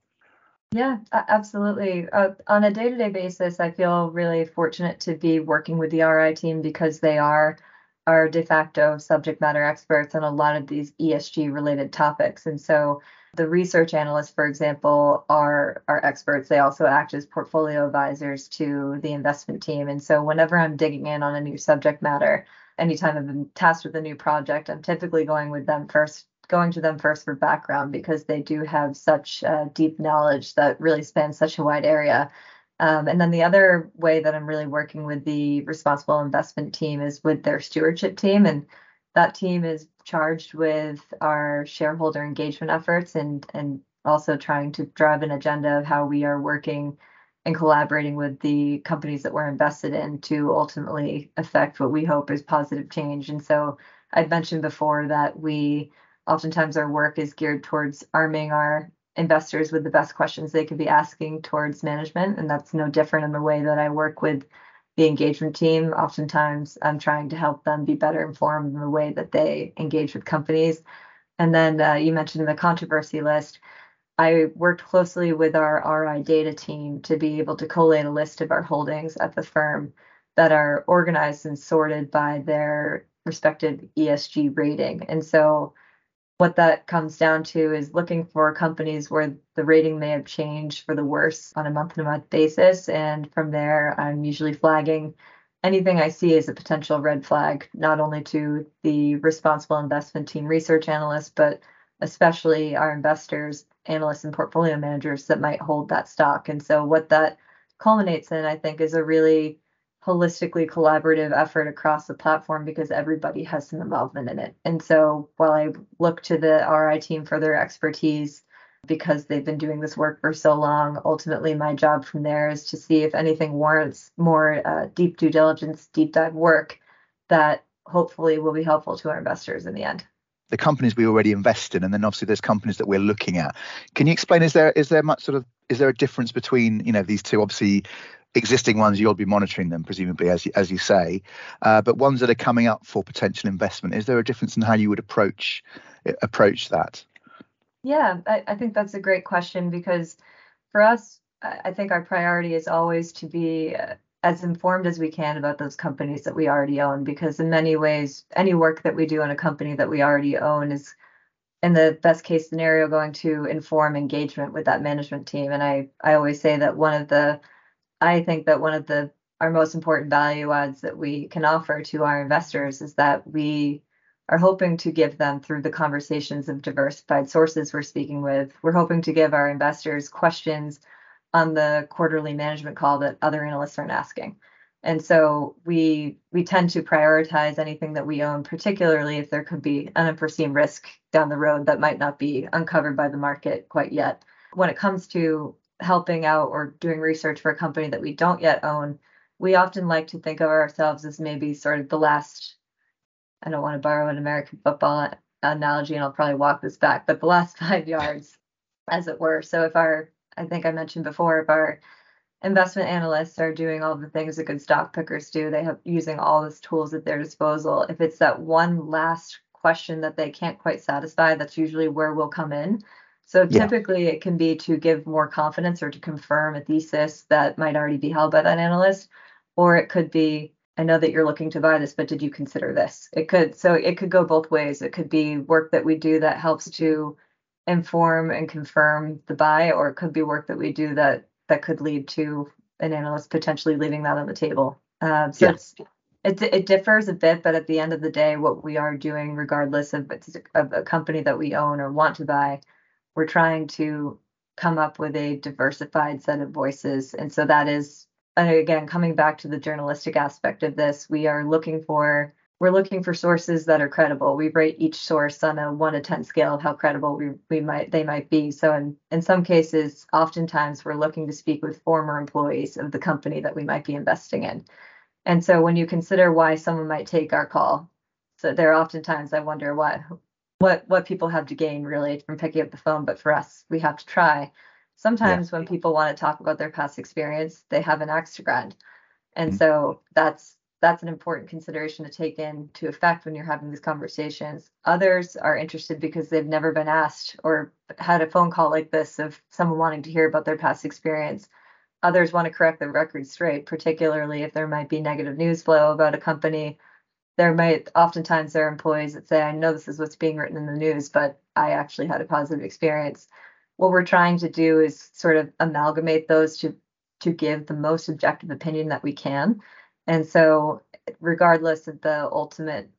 Yeah, 0.73 0.99
absolutely. 1.13 2.09
Uh, 2.11 2.31
on 2.47 2.65
a 2.65 2.71
day 2.71 2.91
to 2.91 2.97
day 2.97 3.09
basis, 3.09 3.59
I 3.59 3.71
feel 3.71 4.11
really 4.11 4.45
fortunate 4.45 5.01
to 5.01 5.15
be 5.15 5.41
working 5.41 5.79
with 5.79 5.91
the 5.91 6.03
RI 6.03 6.35
team 6.35 6.61
because 6.61 7.01
they 7.01 7.17
are 7.17 7.59
our 8.07 8.29
de 8.29 8.43
facto 8.43 8.99
subject 8.99 9.41
matter 9.41 9.63
experts 9.63 10.15
on 10.15 10.25
a 10.25 10.31
lot 10.31 10.57
of 10.57 10.67
these 10.67 10.93
ESG 10.93 11.53
related 11.53 11.93
topics. 11.93 12.47
And 12.47 12.61
so 12.61 13.03
the 13.37 13.49
research 13.49 13.95
analysts, 13.95 14.31
for 14.31 14.47
example, 14.47 15.25
are 15.29 15.83
are 15.89 16.05
experts. 16.05 16.49
They 16.49 16.59
also 16.59 16.87
act 16.87 17.15
as 17.15 17.27
portfolio 17.27 17.87
advisors 17.87 18.49
to 18.49 18.99
the 19.03 19.13
investment 19.13 19.63
team. 19.63 19.89
And 19.89 20.03
so 20.03 20.23
whenever 20.23 20.59
I'm 20.59 20.77
digging 20.77 21.07
in 21.07 21.23
on 21.23 21.35
a 21.35 21.41
new 21.41 21.57
subject 21.57 22.03
matter, 22.03 22.47
anytime 22.79 23.17
I've 23.17 23.27
been 23.27 23.51
tasked 23.55 23.85
with 23.85 23.97
a 23.97 24.01
new 24.01 24.17
project, 24.17 24.71
I'm 24.71 24.83
typically 24.83 25.25
going 25.25 25.51
with 25.51 25.67
them 25.67 25.89
first, 25.89 26.27
going 26.49 26.71
to 26.73 26.81
them 26.81 26.99
first 26.99 27.25
for 27.25 27.35
background 27.35 27.93
because 27.93 28.25
they 28.25 28.41
do 28.41 28.63
have 28.65 28.97
such 28.97 29.45
uh, 29.45 29.67
deep 29.75 29.99
knowledge 30.01 30.55
that 30.55 30.81
really 30.81 31.03
spans 31.03 31.37
such 31.37 31.59
a 31.59 31.65
wide 31.65 31.85
area. 31.85 32.31
Um, 32.81 33.09
and 33.09 33.21
then 33.21 33.31
the 33.31 33.43
other 33.43 33.91
way 33.97 34.21
that 34.21 34.35
I'm 34.35 34.47
really 34.47 34.67
working 34.67 35.05
with 35.05 35.25
the 35.25 35.63
responsible 35.63 36.21
investment 36.21 36.75
team 36.75 37.01
is 37.01 37.25
with 37.25 37.43
their 37.43 37.61
stewardship 37.61 38.17
team. 38.17 38.47
And 38.47 38.67
that 39.15 39.35
team 39.35 39.65
is 39.65 39.89
charged 40.05 40.55
with 40.55 41.03
our 41.21 41.67
shareholder 41.67 42.25
engagement 42.25 42.71
efforts 42.71 43.17
and, 43.17 43.45
and 43.53 43.81
also 44.05 44.37
trying 44.37 44.73
to 44.73 44.87
drive 44.87 45.23
an 45.23 45.33
agenda 45.33 45.79
of 45.79 45.85
how 45.85 46.07
we 46.07 46.25
are 46.25 46.41
working 46.41 46.97
and 47.45 47.55
collaborating 47.55 48.17
with 48.17 48.41
the 48.41 48.79
companies 48.81 49.23
that 49.23 49.33
we're 49.33 49.49
invested 49.49 49.95
in 49.95 50.21
to 50.21 50.53
ultimately 50.55 51.31
affect 51.37 51.81
what 51.81 51.91
we 51.91 52.05
hope 52.05 52.31
is 52.31 52.43
positive 52.43 52.91
change. 52.91 53.31
And 53.31 53.43
so 53.43 53.79
I've 54.13 54.31
mentioned 54.31 54.63
before 54.63 55.07
that 55.09 55.39
we 55.39 55.93
oftentimes 56.27 56.77
our 56.77 56.91
work 56.91 57.19
is 57.19 57.33
geared 57.33 57.63
towards 57.65 58.05
arming 58.13 58.53
our 58.53 58.93
investors 59.17 59.73
with 59.73 59.83
the 59.83 59.91
best 59.91 60.15
questions 60.15 60.53
they 60.53 60.65
could 60.65 60.79
be 60.79 60.89
asking 60.89 61.43
towards 61.43 61.83
management. 61.83 62.39
And 62.39 62.49
that's 62.49 62.75
no 62.75 62.89
different 62.89 63.25
in 63.25 63.33
the 63.33 63.41
way 63.41 63.63
that 63.63 63.79
I 63.79 63.89
work 63.89 64.23
with 64.23 64.45
the 64.97 65.07
engagement 65.07 65.57
team. 65.57 65.93
Oftentimes 65.93 66.77
I'm 66.83 66.99
trying 66.99 67.29
to 67.31 67.37
help 67.37 67.65
them 67.65 67.85
be 67.85 67.95
better 67.95 68.27
informed 68.27 68.75
in 68.75 68.81
the 68.81 68.91
way 68.91 69.13
that 69.13 69.33
they 69.33 69.73
engage 69.79 70.15
with 70.15 70.25
companies. 70.25 70.83
And 71.39 71.55
then 71.55 71.81
uh, 71.81 71.95
you 71.95 72.13
mentioned 72.13 72.43
in 72.43 72.47
the 72.49 72.55
controversy 72.55 73.21
list. 73.23 73.61
I 74.19 74.47
worked 74.55 74.83
closely 74.85 75.33
with 75.33 75.55
our 75.55 75.83
RI 75.87 76.23
data 76.23 76.53
team 76.53 77.01
to 77.03 77.17
be 77.17 77.39
able 77.39 77.57
to 77.57 77.67
collate 77.67 78.05
a 78.05 78.11
list 78.11 78.41
of 78.41 78.51
our 78.51 78.63
holdings 78.63 79.17
at 79.17 79.35
the 79.35 79.43
firm 79.43 79.93
that 80.37 80.53
are 80.53 80.85
organized 80.87 81.47
and 81.47 81.59
sorted 81.59 82.11
by 82.11 82.41
their 82.41 83.07
respective 83.25 83.81
ESG 83.97 84.57
rating. 84.57 85.05
And 85.09 85.25
so 85.25 85.75
what 86.39 86.57
that 86.57 86.87
comes 86.87 87.19
down 87.19 87.43
to 87.45 87.75
is 87.75 87.95
looking 87.95 88.25
for 88.25 88.53
companies 88.53 89.11
where 89.11 89.35
the 89.55 89.65
rating 89.65 89.99
may 89.99 90.11
have 90.11 90.25
changed 90.25 90.85
for 90.85 90.95
the 90.95 91.05
worse 91.05 91.53
on 91.57 91.67
a 91.67 91.71
month 91.71 91.95
to 91.95 92.05
month 92.05 92.31
basis. 92.31 92.89
And 92.89 93.33
from 93.33 93.51
there, 93.51 93.95
I'm 93.99 94.25
usually 94.25 94.53
flagging 94.53 95.15
anything 95.65 96.01
I 96.01 96.09
see 96.09 96.37
as 96.37 96.49
a 96.49 96.55
potential 96.55 97.01
red 97.01 97.27
flag, 97.27 97.69
not 97.75 98.01
only 98.01 98.23
to 98.25 98.67
the 98.83 99.17
responsible 99.17 99.79
investment 99.79 100.29
team 100.29 100.45
research 100.45 100.89
analysts, 100.89 101.31
but 101.31 101.61
especially 102.01 102.77
our 102.77 102.93
investors 102.93 103.67
analysts 103.89 104.25
and 104.25 104.33
portfolio 104.33 104.77
managers 104.77 105.27
that 105.27 105.41
might 105.41 105.61
hold 105.61 105.89
that 105.89 106.09
stock. 106.09 106.49
And 106.49 106.63
so 106.63 106.85
what 106.85 107.09
that 107.09 107.39
culminates 107.79 108.31
in, 108.31 108.45
I 108.45 108.57
think, 108.57 108.81
is 108.81 108.95
a 108.95 109.03
really 109.03 109.59
holistically 110.05 110.69
collaborative 110.69 111.37
effort 111.37 111.67
across 111.67 112.07
the 112.07 112.15
platform 112.15 112.65
because 112.65 112.91
everybody 112.91 113.43
has 113.43 113.69
some 113.69 113.81
involvement 113.81 114.31
in 114.31 114.39
it. 114.39 114.55
And 114.65 114.83
so 114.83 115.29
while 115.37 115.53
I 115.53 115.73
look 115.99 116.23
to 116.23 116.39
the 116.39 116.67
RI 116.71 117.01
team 117.01 117.25
for 117.25 117.41
their 117.41 117.61
expertise 117.61 118.43
because 118.87 119.27
they've 119.27 119.45
been 119.45 119.59
doing 119.59 119.81
this 119.81 119.97
work 119.97 120.21
for 120.21 120.33
so 120.33 120.55
long, 120.55 121.01
ultimately 121.05 121.55
my 121.55 121.75
job 121.75 122.05
from 122.05 122.23
there 122.23 122.49
is 122.49 122.65
to 122.67 122.77
see 122.77 123.03
if 123.03 123.15
anything 123.15 123.53
warrants 123.53 124.11
more 124.17 124.63
uh, 124.67 124.87
deep 124.95 125.17
due 125.17 125.31
diligence, 125.31 125.89
deep 125.93 126.13
dive 126.13 126.35
work 126.35 126.79
that 127.29 127.65
hopefully 127.87 128.39
will 128.39 128.53
be 128.53 128.63
helpful 128.63 128.97
to 128.97 129.11
our 129.11 129.19
investors 129.19 129.67
in 129.67 129.75
the 129.75 129.83
end 129.83 130.05
the 130.49 130.57
companies 130.57 130.97
we 130.97 131.07
already 131.07 131.33
invest 131.33 131.75
in 131.75 131.85
and 131.85 131.93
then 131.93 132.05
obviously 132.05 132.27
there's 132.27 132.41
companies 132.41 132.79
that 132.79 132.89
we're 132.89 132.99
looking 132.99 133.39
at. 133.39 133.55
Can 133.95 134.07
you 134.07 134.13
explain 134.13 134.43
is 134.43 134.53
there 134.53 134.73
is 134.73 134.89
there 134.89 135.03
much 135.03 135.23
sort 135.23 135.37
of 135.37 135.45
is 135.69 135.79
there 135.79 135.89
a 135.89 135.95
difference 135.95 136.33
between 136.33 136.85
you 136.85 136.93
know 136.93 137.03
these 137.03 137.23
two? 137.23 137.43
Obviously 137.43 137.85
existing 138.35 138.79
ones 138.79 139.01
you'll 139.01 139.15
be 139.15 139.25
monitoring 139.25 139.71
them 139.71 139.83
presumably 139.83 140.29
as 140.29 140.45
you, 140.45 140.53
as 140.55 140.71
you 140.71 140.79
say 140.79 141.23
uh, 141.63 141.81
but 141.81 141.97
ones 141.97 142.21
that 142.21 142.29
are 142.29 142.35
coming 142.35 142.67
up 142.67 142.85
for 142.85 143.03
potential 143.03 143.49
investment 143.49 143.95
is 143.95 144.05
there 144.05 144.19
a 144.19 144.25
difference 144.25 144.55
in 144.55 144.63
how 144.63 144.75
you 144.75 144.91
would 144.91 144.99
approach 144.99 145.65
approach 146.23 146.69
that? 146.69 147.05
Yeah 147.83 148.19
I, 148.27 148.45
I 148.47 148.55
think 148.55 148.75
that's 148.75 148.95
a 148.95 149.01
great 149.01 149.25
question 149.25 149.71
because 149.71 150.17
for 150.73 150.83
us 150.83 151.21
i 151.43 151.73
think 151.73 151.91
our 151.93 152.05
priority 152.05 152.55
is 152.55 152.69
always 152.69 153.13
to 153.13 153.27
be 153.27 153.75
uh, 153.75 153.95
as 154.23 154.43
informed 154.43 154.87
as 154.87 154.99
we 154.99 155.09
can 155.11 155.37
about 155.37 155.59
those 155.59 155.77
companies 155.77 156.23
that 156.23 156.35
we 156.35 156.49
already 156.49 156.81
own 156.81 157.05
because 157.05 157.39
in 157.41 157.51
many 157.51 157.77
ways 157.77 158.25
any 158.37 158.55
work 158.55 158.83
that 158.83 158.95
we 158.95 159.07
do 159.07 159.23
in 159.23 159.31
a 159.31 159.37
company 159.37 159.75
that 159.75 159.89
we 159.89 160.03
already 160.03 160.37
own 160.37 160.73
is 160.73 160.95
in 161.63 161.73
the 161.75 161.99
best 162.03 162.23
case 162.25 162.49
scenario 162.49 162.89
going 162.89 163.13
to 163.13 163.45
inform 163.47 163.97
engagement 163.97 164.53
with 164.53 164.65
that 164.67 164.83
management 164.83 165.27
team 165.27 165.53
and 165.53 165.63
i 165.63 165.87
i 166.05 166.15
always 166.15 166.41
say 166.41 166.57
that 166.57 166.77
one 166.77 166.95
of 166.95 167.09
the 167.09 167.39
i 168.01 168.21
think 168.21 168.47
that 168.47 168.61
one 168.61 168.75
of 168.75 168.87
the 168.87 169.11
our 169.41 169.51
most 169.51 169.75
important 169.75 170.11
value 170.11 170.53
adds 170.53 170.81
that 170.83 170.97
we 170.97 171.29
can 171.29 171.45
offer 171.45 171.83
to 171.83 172.05
our 172.05 172.21
investors 172.23 172.83
is 172.83 172.95
that 172.95 173.23
we 173.27 173.81
are 174.31 174.39
hoping 174.39 174.77
to 174.77 174.91
give 174.93 175.17
them 175.19 175.41
through 175.41 175.63
the 175.63 175.71
conversations 175.71 176.49
of 176.49 176.63
diversified 176.63 177.29
sources 177.29 177.73
we're 177.73 177.83
speaking 177.83 178.23
with. 178.23 178.53
We're 178.63 178.73
hoping 178.73 179.01
to 179.03 179.13
give 179.13 179.35
our 179.35 179.49
investors 179.49 180.09
questions 180.09 180.81
on 181.35 181.55
the 181.55 181.87
quarterly 181.91 182.33
management 182.33 182.77
call 182.77 182.99
that 182.99 183.19
other 183.23 183.45
analysts 183.45 183.79
aren't 183.79 183.91
asking. 183.91 184.37
And 184.83 185.03
so 185.03 185.57
we 185.65 186.19
we 186.33 186.45
tend 186.45 186.71
to 186.71 186.83
prioritize 186.83 187.59
anything 187.59 187.95
that 187.95 188.07
we 188.07 188.23
own, 188.23 188.45
particularly 188.45 189.19
if 189.19 189.29
there 189.29 189.45
could 189.45 189.61
be 189.61 189.89
an 189.97 190.09
unforeseen 190.09 190.53
risk 190.53 190.89
down 191.13 191.29
the 191.29 191.37
road 191.37 191.67
that 191.67 191.81
might 191.81 191.99
not 191.99 192.19
be 192.19 192.49
uncovered 192.53 192.97
by 192.97 193.09
the 193.09 193.17
market 193.17 193.69
quite 193.69 193.93
yet. 193.93 194.25
When 194.55 194.71
it 194.71 194.77
comes 194.77 195.09
to 195.09 195.57
helping 195.81 196.25
out 196.25 196.49
or 196.49 196.77
doing 196.81 197.01
research 197.01 197.41
for 197.41 197.51
a 197.51 197.57
company 197.57 197.89
that 197.89 198.01
we 198.01 198.13
don't 198.15 198.41
yet 198.41 198.65
own, 198.65 198.99
we 199.39 199.55
often 199.57 199.89
like 199.89 200.09
to 200.09 200.19
think 200.19 200.41
of 200.41 200.49
ourselves 200.49 201.05
as 201.05 201.21
maybe 201.21 201.55
sort 201.55 201.81
of 201.81 201.89
the 201.89 201.99
last 201.99 202.57
I 203.43 203.51
don't 203.51 203.63
want 203.63 203.75
to 203.75 203.81
borrow 203.81 204.09
an 204.09 204.19
American 204.19 204.59
football 204.63 205.11
analogy 205.43 205.95
and 205.95 206.03
I'll 206.05 206.13
probably 206.13 206.35
walk 206.35 206.61
this 206.61 206.77
back, 206.77 207.07
but 207.07 207.21
the 207.21 207.27
last 207.27 207.59
five 207.59 207.89
yards, 207.89 208.37
as 208.91 209.09
it 209.09 209.21
were. 209.21 209.43
So 209.43 209.65
if 209.65 209.77
our 209.77 210.11
I 210.39 210.47
think 210.47 210.65
I 210.67 210.73
mentioned 210.73 211.05
before, 211.05 211.41
if 211.41 211.51
our 211.51 211.81
investment 212.43 212.89
analysts 212.89 213.39
are 213.39 213.53
doing 213.53 213.83
all 213.83 213.97
the 213.97 214.09
things 214.09 214.37
that 214.37 214.45
good 214.45 214.63
stock 214.63 214.93
pickers 214.93 215.31
do. 215.31 215.51
They 215.51 215.65
have 215.65 215.79
using 215.85 216.19
all 216.19 216.45
these 216.45 216.61
tools 216.61 216.95
at 216.95 217.05
their 217.05 217.19
disposal. 217.19 217.83
If 217.83 218.01
it's 218.01 218.19
that 218.19 218.41
one 218.41 218.87
last 218.87 219.41
question 219.53 220.01
that 220.03 220.17
they 220.17 220.31
can't 220.31 220.59
quite 220.59 220.81
satisfy, 220.81 221.35
that's 221.35 221.59
usually 221.59 221.89
where 221.89 222.15
we'll 222.15 222.29
come 222.29 222.53
in. 222.53 222.83
So 223.27 223.47
typically 223.47 224.05
yeah. 224.05 224.13
it 224.13 224.23
can 224.23 224.37
be 224.37 224.57
to 224.57 224.79
give 224.79 225.07
more 225.07 225.29
confidence 225.29 225.83
or 225.83 225.91
to 225.91 225.99
confirm 225.99 226.55
a 226.55 226.61
thesis 226.61 227.27
that 227.29 227.59
might 227.59 227.77
already 227.77 227.99
be 227.99 228.09
held 228.09 228.33
by 228.33 228.43
that 228.43 228.59
analyst, 228.59 229.09
or 229.57 229.77
it 229.77 229.89
could 229.89 230.11
be 230.11 230.55
I 230.79 230.85
know 230.85 230.97
that 230.97 231.11
you're 231.11 231.27
looking 231.27 231.51
to 231.51 231.61
buy 231.61 231.77
this, 231.79 231.93
but 231.93 232.07
did 232.07 232.23
you 232.23 232.31
consider 232.31 232.73
this? 232.73 233.09
It 233.13 233.29
could 233.29 233.57
so 233.57 233.75
it 233.75 233.99
could 233.99 234.11
go 234.11 234.25
both 234.25 234.51
ways. 234.51 234.81
It 234.81 234.93
could 234.93 235.11
be 235.11 235.39
work 235.39 235.73
that 235.73 235.85
we 235.85 235.97
do 235.97 236.21
that 236.21 236.39
helps 236.39 236.71
to 236.71 237.17
inform 237.69 238.31
and 238.31 238.49
confirm 238.49 239.21
the 239.27 239.35
buy, 239.35 239.71
or 239.71 239.89
it 239.89 239.95
could 239.95 240.13
be 240.13 240.23
work 240.23 240.47
that 240.49 240.59
we 240.59 240.73
do 240.73 240.95
that 240.95 241.29
that 241.49 241.63
could 241.63 241.81
lead 241.81 242.09
to 242.09 242.51
an 242.81 242.93
analyst 242.93 243.31
potentially 243.31 243.77
leaving 243.77 244.03
that 244.03 244.19
on 244.19 244.27
the 244.27 244.35
table. 244.35 244.81
Um, 245.01 245.33
so 245.33 245.47
yeah. 245.47 245.53
it's 245.53 245.75
it, 246.25 246.43
it 246.43 246.67
differs 246.67 247.09
a 247.09 247.13
bit, 247.13 247.43
but 247.43 247.55
at 247.55 247.67
the 247.67 247.79
end 247.79 247.93
of 247.93 248.01
the 248.01 248.11
day, 248.11 248.37
what 248.37 248.65
we 248.65 248.77
are 248.77 248.97
doing, 248.97 249.35
regardless 249.35 249.95
of 249.95 250.11
it's 250.11 250.37
of 250.55 250.73
a 250.73 250.83
company 250.83 251.23
that 251.23 251.39
we 251.39 251.55
own 251.55 251.81
or 251.81 251.93
want 251.93 252.17
to 252.17 252.25
buy, 252.25 252.61
we're 253.15 253.27
trying 253.27 253.67
to 253.69 254.19
come 254.57 254.79
up 254.79 254.99
with 254.99 255.15
a 255.15 255.37
diversified 255.37 256.23
set 256.23 256.41
of 256.41 256.51
voices, 256.51 257.15
and 257.15 257.33
so 257.33 257.45
that 257.45 257.69
is, 257.69 258.07
and 258.37 258.51
again, 258.51 258.87
coming 258.87 259.15
back 259.15 259.39
to 259.39 259.49
the 259.49 259.59
journalistic 259.59 260.17
aspect 260.17 260.63
of 260.63 260.75
this, 260.75 261.09
we 261.09 261.27
are 261.27 261.45
looking 261.45 261.83
for 261.83 262.35
we're 262.61 262.71
looking 262.71 263.03
for 263.03 263.15
sources 263.15 263.67
that 263.67 263.81
are 263.81 263.89
credible. 263.89 264.37
We 264.37 264.49
rate 264.49 264.77
each 264.79 264.97
source 264.97 265.45
on 265.45 265.59
a 265.59 265.73
one 265.73 265.93
to 265.93 266.01
ten 266.01 266.25
scale 266.25 266.55
of 266.55 266.63
how 266.63 266.75
credible 266.75 267.17
we, 267.17 267.31
we 267.49 267.61
might 267.61 267.91
they 267.93 268.03
might 268.03 268.29
be. 268.31 268.51
So 268.51 268.75
in, 268.75 268.97
in 269.11 269.23
some 269.23 269.45
cases, 269.45 270.07
oftentimes 270.13 270.85
we're 270.85 270.95
looking 270.95 271.27
to 271.27 271.33
speak 271.33 271.63
with 271.63 271.83
former 271.83 272.19
employees 272.19 272.77
of 272.77 272.91
the 272.91 272.99
company 272.99 273.41
that 273.41 273.55
we 273.55 273.65
might 273.65 273.85
be 273.85 273.95
investing 273.95 274.43
in. 274.43 274.65
And 275.25 275.45
so 275.45 275.63
when 275.63 275.77
you 275.77 275.87
consider 275.87 276.33
why 276.33 276.57
someone 276.57 276.89
might 276.89 277.07
take 277.07 277.33
our 277.33 277.47
call, 277.47 277.91
so 278.37 278.53
there 278.53 278.73
are 278.73 278.81
oftentimes 278.81 279.33
I 279.33 279.41
wonder 279.41 279.75
what 279.75 280.01
what 280.59 280.85
what 280.89 281.07
people 281.07 281.29
have 281.29 281.47
to 281.47 281.55
gain 281.55 281.85
really 281.85 282.19
from 282.21 282.39
picking 282.39 282.63
up 282.63 282.73
the 282.73 282.77
phone, 282.77 283.05
but 283.05 283.21
for 283.21 283.33
us, 283.33 283.65
we 283.71 283.79
have 283.81 283.97
to 283.99 284.07
try. 284.07 284.51
Sometimes 284.97 285.53
yeah. 285.53 285.59
when 285.59 285.67
people 285.67 285.93
want 285.93 286.17
to 286.17 286.21
talk 286.21 286.41
about 286.41 286.59
their 286.59 286.71
past 286.71 286.99
experience, 286.99 287.65
they 287.69 287.81
have 287.83 288.01
an 288.01 288.11
axe 288.11 288.35
to 288.35 288.43
grind. 288.43 288.75
And 289.37 289.51
mm-hmm. 289.51 289.59
so 289.59 290.01
that's 290.15 290.58
that's 290.81 291.03
an 291.03 291.09
important 291.09 291.49
consideration 291.49 292.05
to 292.05 292.11
take 292.11 292.39
into 292.39 292.87
effect 292.87 293.25
when 293.25 293.35
you're 293.35 293.45
having 293.45 293.71
these 293.71 293.81
conversations. 293.81 294.71
Others 294.85 295.37
are 295.37 295.57
interested 295.57 295.99
because 295.99 296.29
they've 296.29 296.47
never 296.47 296.73
been 296.73 296.89
asked 296.89 297.37
or 297.43 297.73
had 297.99 298.23
a 298.23 298.31
phone 298.31 298.51
call 298.51 298.71
like 298.71 298.91
this 298.91 299.19
of 299.19 299.41
someone 299.51 299.79
wanting 299.79 300.03
to 300.03 300.13
hear 300.13 300.29
about 300.29 300.45
their 300.45 300.57
past 300.57 300.85
experience. 300.85 301.49
Others 302.05 302.33
want 302.33 302.45
to 302.45 302.53
correct 302.53 302.79
the 302.79 302.89
record 302.89 303.27
straight, 303.27 303.67
particularly 303.67 304.43
if 304.43 304.53
there 304.53 304.69
might 304.69 304.89
be 304.89 305.01
negative 305.01 305.37
news 305.37 305.63
flow 305.63 305.93
about 305.93 306.15
a 306.15 306.19
company. 306.19 306.79
There 307.37 307.55
might 307.55 307.89
oftentimes 307.97 308.53
there 308.53 308.67
are 308.67 308.73
employees 308.73 309.15
that 309.15 309.27
say, 309.27 309.43
I 309.43 309.53
know 309.53 309.73
this 309.73 309.89
is 309.89 309.99
what's 309.99 310.17
being 310.17 310.37
written 310.37 310.57
in 310.57 310.67
the 310.67 310.73
news, 310.73 311.09
but 311.09 311.41
I 311.57 311.73
actually 311.73 312.07
had 312.07 312.21
a 312.21 312.25
positive 312.25 312.65
experience. 312.65 313.27
What 313.77 313.91
we're 313.91 314.05
trying 314.05 314.39
to 314.39 314.49
do 314.49 314.81
is 314.81 315.11
sort 315.13 315.37
of 315.37 315.53
amalgamate 315.59 316.29
those 316.29 316.59
to 316.59 316.77
to 317.21 317.33
give 317.33 317.67
the 317.67 317.75
most 317.75 318.09
objective 318.09 318.51
opinion 318.51 318.89
that 318.89 319.03
we 319.03 319.13
can 319.13 319.61
and 320.09 320.27
so, 320.27 320.83
regardless 321.21 321.87
of 321.87 322.01
the 322.01 322.29
ultimate 322.33 322.91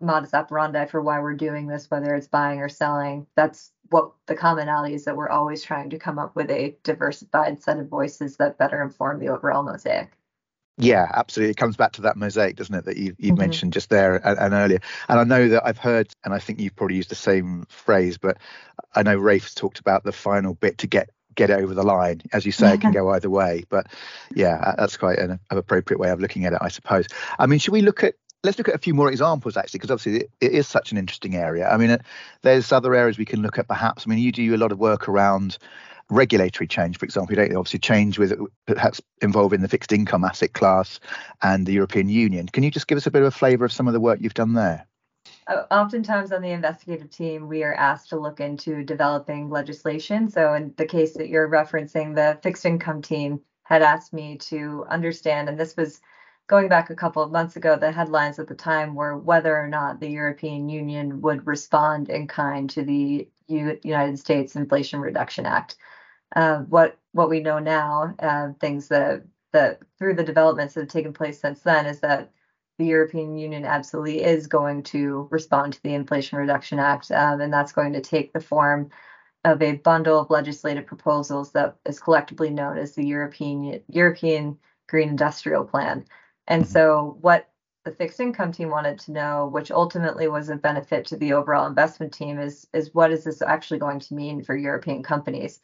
modus 0.00 0.34
operandi 0.34 0.86
for 0.86 1.02
why 1.02 1.18
we're 1.18 1.34
doing 1.34 1.66
this, 1.66 1.90
whether 1.90 2.14
it's 2.14 2.28
buying 2.28 2.60
or 2.60 2.68
selling, 2.68 3.26
that's 3.34 3.72
what 3.90 4.12
the 4.26 4.34
commonality 4.34 4.94
is 4.94 5.04
that 5.04 5.16
we're 5.16 5.28
always 5.28 5.62
trying 5.62 5.90
to 5.90 5.98
come 5.98 6.18
up 6.18 6.36
with 6.36 6.50
a 6.50 6.76
diversified 6.84 7.60
set 7.62 7.78
of 7.78 7.88
voices 7.88 8.36
that 8.36 8.58
better 8.58 8.82
inform 8.82 9.18
the 9.18 9.28
overall 9.28 9.62
mosaic. 9.62 10.12
Yeah, 10.78 11.10
absolutely. 11.14 11.52
It 11.52 11.56
comes 11.56 11.76
back 11.76 11.92
to 11.92 12.02
that 12.02 12.18
mosaic, 12.18 12.56
doesn't 12.56 12.74
it, 12.74 12.84
that 12.84 12.98
you, 12.98 13.16
you 13.18 13.32
mm-hmm. 13.32 13.40
mentioned 13.40 13.72
just 13.72 13.88
there 13.88 14.16
and, 14.16 14.38
and, 14.38 14.52
earlier. 14.52 14.80
And 15.08 15.18
I 15.18 15.24
know 15.24 15.48
that 15.48 15.66
I've 15.66 15.78
heard, 15.78 16.12
and 16.22 16.34
I 16.34 16.38
think 16.38 16.60
you've 16.60 16.76
probably 16.76 16.96
used 16.96 17.08
the 17.08 17.14
same 17.14 17.64
phrase, 17.68 18.18
but 18.18 18.36
I 18.94 19.02
know 19.02 19.16
Rafe's 19.16 19.54
talked 19.54 19.78
about 19.78 20.04
the 20.04 20.12
final 20.12 20.54
bit 20.54 20.78
to 20.78 20.86
get 20.86 21.10
get 21.36 21.50
it 21.50 21.60
over 21.60 21.74
the 21.74 21.84
line. 21.84 22.22
As 22.32 22.44
you 22.44 22.52
say, 22.52 22.74
it 22.74 22.80
can 22.80 22.92
go 23.00 23.10
either 23.10 23.30
way. 23.30 23.64
But 23.68 23.86
yeah, 24.34 24.74
that's 24.76 24.96
quite 24.96 25.18
an, 25.18 25.38
an 25.50 25.58
appropriate 25.58 25.98
way 25.98 26.10
of 26.10 26.20
looking 26.20 26.44
at 26.44 26.52
it, 26.52 26.58
I 26.60 26.68
suppose. 26.68 27.06
I 27.38 27.46
mean, 27.46 27.58
should 27.58 27.72
we 27.72 27.82
look 27.82 28.02
at 28.02 28.14
let's 28.42 28.58
look 28.58 28.68
at 28.68 28.74
a 28.74 28.78
few 28.78 28.94
more 28.94 29.10
examples 29.10 29.56
actually 29.56 29.78
because 29.78 29.90
obviously 29.90 30.20
it, 30.20 30.30
it 30.40 30.52
is 30.52 30.68
such 30.68 30.92
an 30.92 30.98
interesting 30.98 31.34
area 31.34 31.68
i 31.68 31.76
mean 31.76 31.90
it, 31.90 32.02
there's 32.42 32.70
other 32.70 32.94
areas 32.94 33.18
we 33.18 33.24
can 33.24 33.42
look 33.42 33.58
at 33.58 33.66
perhaps 33.66 34.04
i 34.06 34.10
mean 34.10 34.18
you 34.18 34.30
do 34.30 34.54
a 34.54 34.56
lot 34.56 34.70
of 34.70 34.78
work 34.78 35.08
around 35.08 35.58
regulatory 36.10 36.68
change 36.68 36.98
for 36.98 37.04
example 37.04 37.32
you 37.32 37.36
don't 37.36 37.56
obviously 37.56 37.80
change 37.80 38.18
with 38.18 38.38
perhaps 38.66 39.00
involving 39.20 39.62
the 39.62 39.68
fixed 39.68 39.90
income 39.90 40.22
asset 40.22 40.52
class 40.52 41.00
and 41.42 41.66
the 41.66 41.72
european 41.72 42.08
union 42.08 42.46
can 42.46 42.62
you 42.62 42.70
just 42.70 42.86
give 42.86 42.96
us 42.96 43.06
a 43.06 43.10
bit 43.10 43.22
of 43.22 43.28
a 43.28 43.32
flavor 43.32 43.64
of 43.64 43.72
some 43.72 43.88
of 43.88 43.92
the 43.92 44.00
work 44.00 44.20
you've 44.20 44.34
done 44.34 44.52
there 44.52 44.86
uh, 44.86 44.95
oftentimes 45.48 46.32
on 46.32 46.42
the 46.42 46.50
investigative 46.50 47.10
team, 47.10 47.48
we 47.48 47.62
are 47.64 47.74
asked 47.74 48.10
to 48.10 48.20
look 48.20 48.40
into 48.40 48.84
developing 48.84 49.50
legislation. 49.50 50.28
So, 50.28 50.54
in 50.54 50.74
the 50.76 50.86
case 50.86 51.14
that 51.14 51.28
you're 51.28 51.48
referencing, 51.48 52.14
the 52.14 52.38
fixed 52.42 52.66
income 52.66 53.02
team 53.02 53.40
had 53.64 53.82
asked 53.82 54.12
me 54.12 54.38
to 54.38 54.84
understand, 54.88 55.48
and 55.48 55.58
this 55.58 55.76
was 55.76 56.00
going 56.46 56.68
back 56.68 56.90
a 56.90 56.94
couple 56.96 57.22
of 57.22 57.32
months 57.32 57.56
ago, 57.56 57.76
the 57.76 57.92
headlines 57.92 58.38
at 58.38 58.48
the 58.48 58.54
time 58.54 58.94
were 58.94 59.16
whether 59.18 59.56
or 59.56 59.68
not 59.68 60.00
the 60.00 60.10
European 60.10 60.68
Union 60.68 61.20
would 61.22 61.46
respond 61.46 62.08
in 62.08 62.26
kind 62.28 62.70
to 62.70 62.82
the 62.82 63.28
U- 63.48 63.80
United 63.82 64.18
States 64.18 64.56
Inflation 64.56 65.00
Reduction 65.00 65.46
Act. 65.46 65.76
Uh, 66.34 66.60
what 66.60 66.98
what 67.12 67.30
we 67.30 67.40
know 67.40 67.58
now, 67.58 68.14
uh, 68.20 68.50
things 68.60 68.88
that 68.88 69.24
that 69.52 69.80
through 69.98 70.14
the 70.14 70.24
developments 70.24 70.74
that 70.74 70.80
have 70.82 70.88
taken 70.88 71.12
place 71.12 71.40
since 71.40 71.60
then, 71.62 71.86
is 71.86 72.00
that 72.00 72.30
the 72.78 72.86
European 72.86 73.38
Union 73.38 73.64
absolutely 73.64 74.22
is 74.22 74.46
going 74.46 74.82
to 74.84 75.28
respond 75.30 75.72
to 75.74 75.82
the 75.82 75.94
Inflation 75.94 76.38
Reduction 76.38 76.78
Act, 76.78 77.10
um, 77.10 77.40
and 77.40 77.52
that's 77.52 77.72
going 77.72 77.92
to 77.94 78.00
take 78.00 78.32
the 78.32 78.40
form 78.40 78.90
of 79.44 79.62
a 79.62 79.76
bundle 79.76 80.18
of 80.18 80.30
legislative 80.30 80.86
proposals 80.86 81.52
that 81.52 81.76
is 81.86 82.00
collectively 82.00 82.50
known 82.50 82.76
as 82.76 82.94
the 82.94 83.06
European 83.06 83.80
European 83.88 84.58
Green 84.88 85.08
Industrial 85.08 85.64
Plan. 85.64 86.04
And 86.46 86.62
mm-hmm. 86.62 86.72
so, 86.72 87.16
what 87.20 87.48
the 87.84 87.92
fixed 87.92 88.20
income 88.20 88.52
team 88.52 88.68
wanted 88.68 88.98
to 88.98 89.12
know, 89.12 89.46
which 89.46 89.70
ultimately 89.70 90.26
was 90.26 90.48
a 90.48 90.56
benefit 90.56 91.06
to 91.06 91.16
the 91.16 91.32
overall 91.32 91.66
investment 91.66 92.12
team, 92.12 92.38
is 92.38 92.66
is 92.74 92.92
what 92.92 93.12
is 93.12 93.24
this 93.24 93.40
actually 93.40 93.78
going 93.78 94.00
to 94.00 94.14
mean 94.14 94.42
for 94.42 94.56
European 94.56 95.02
companies? 95.02 95.60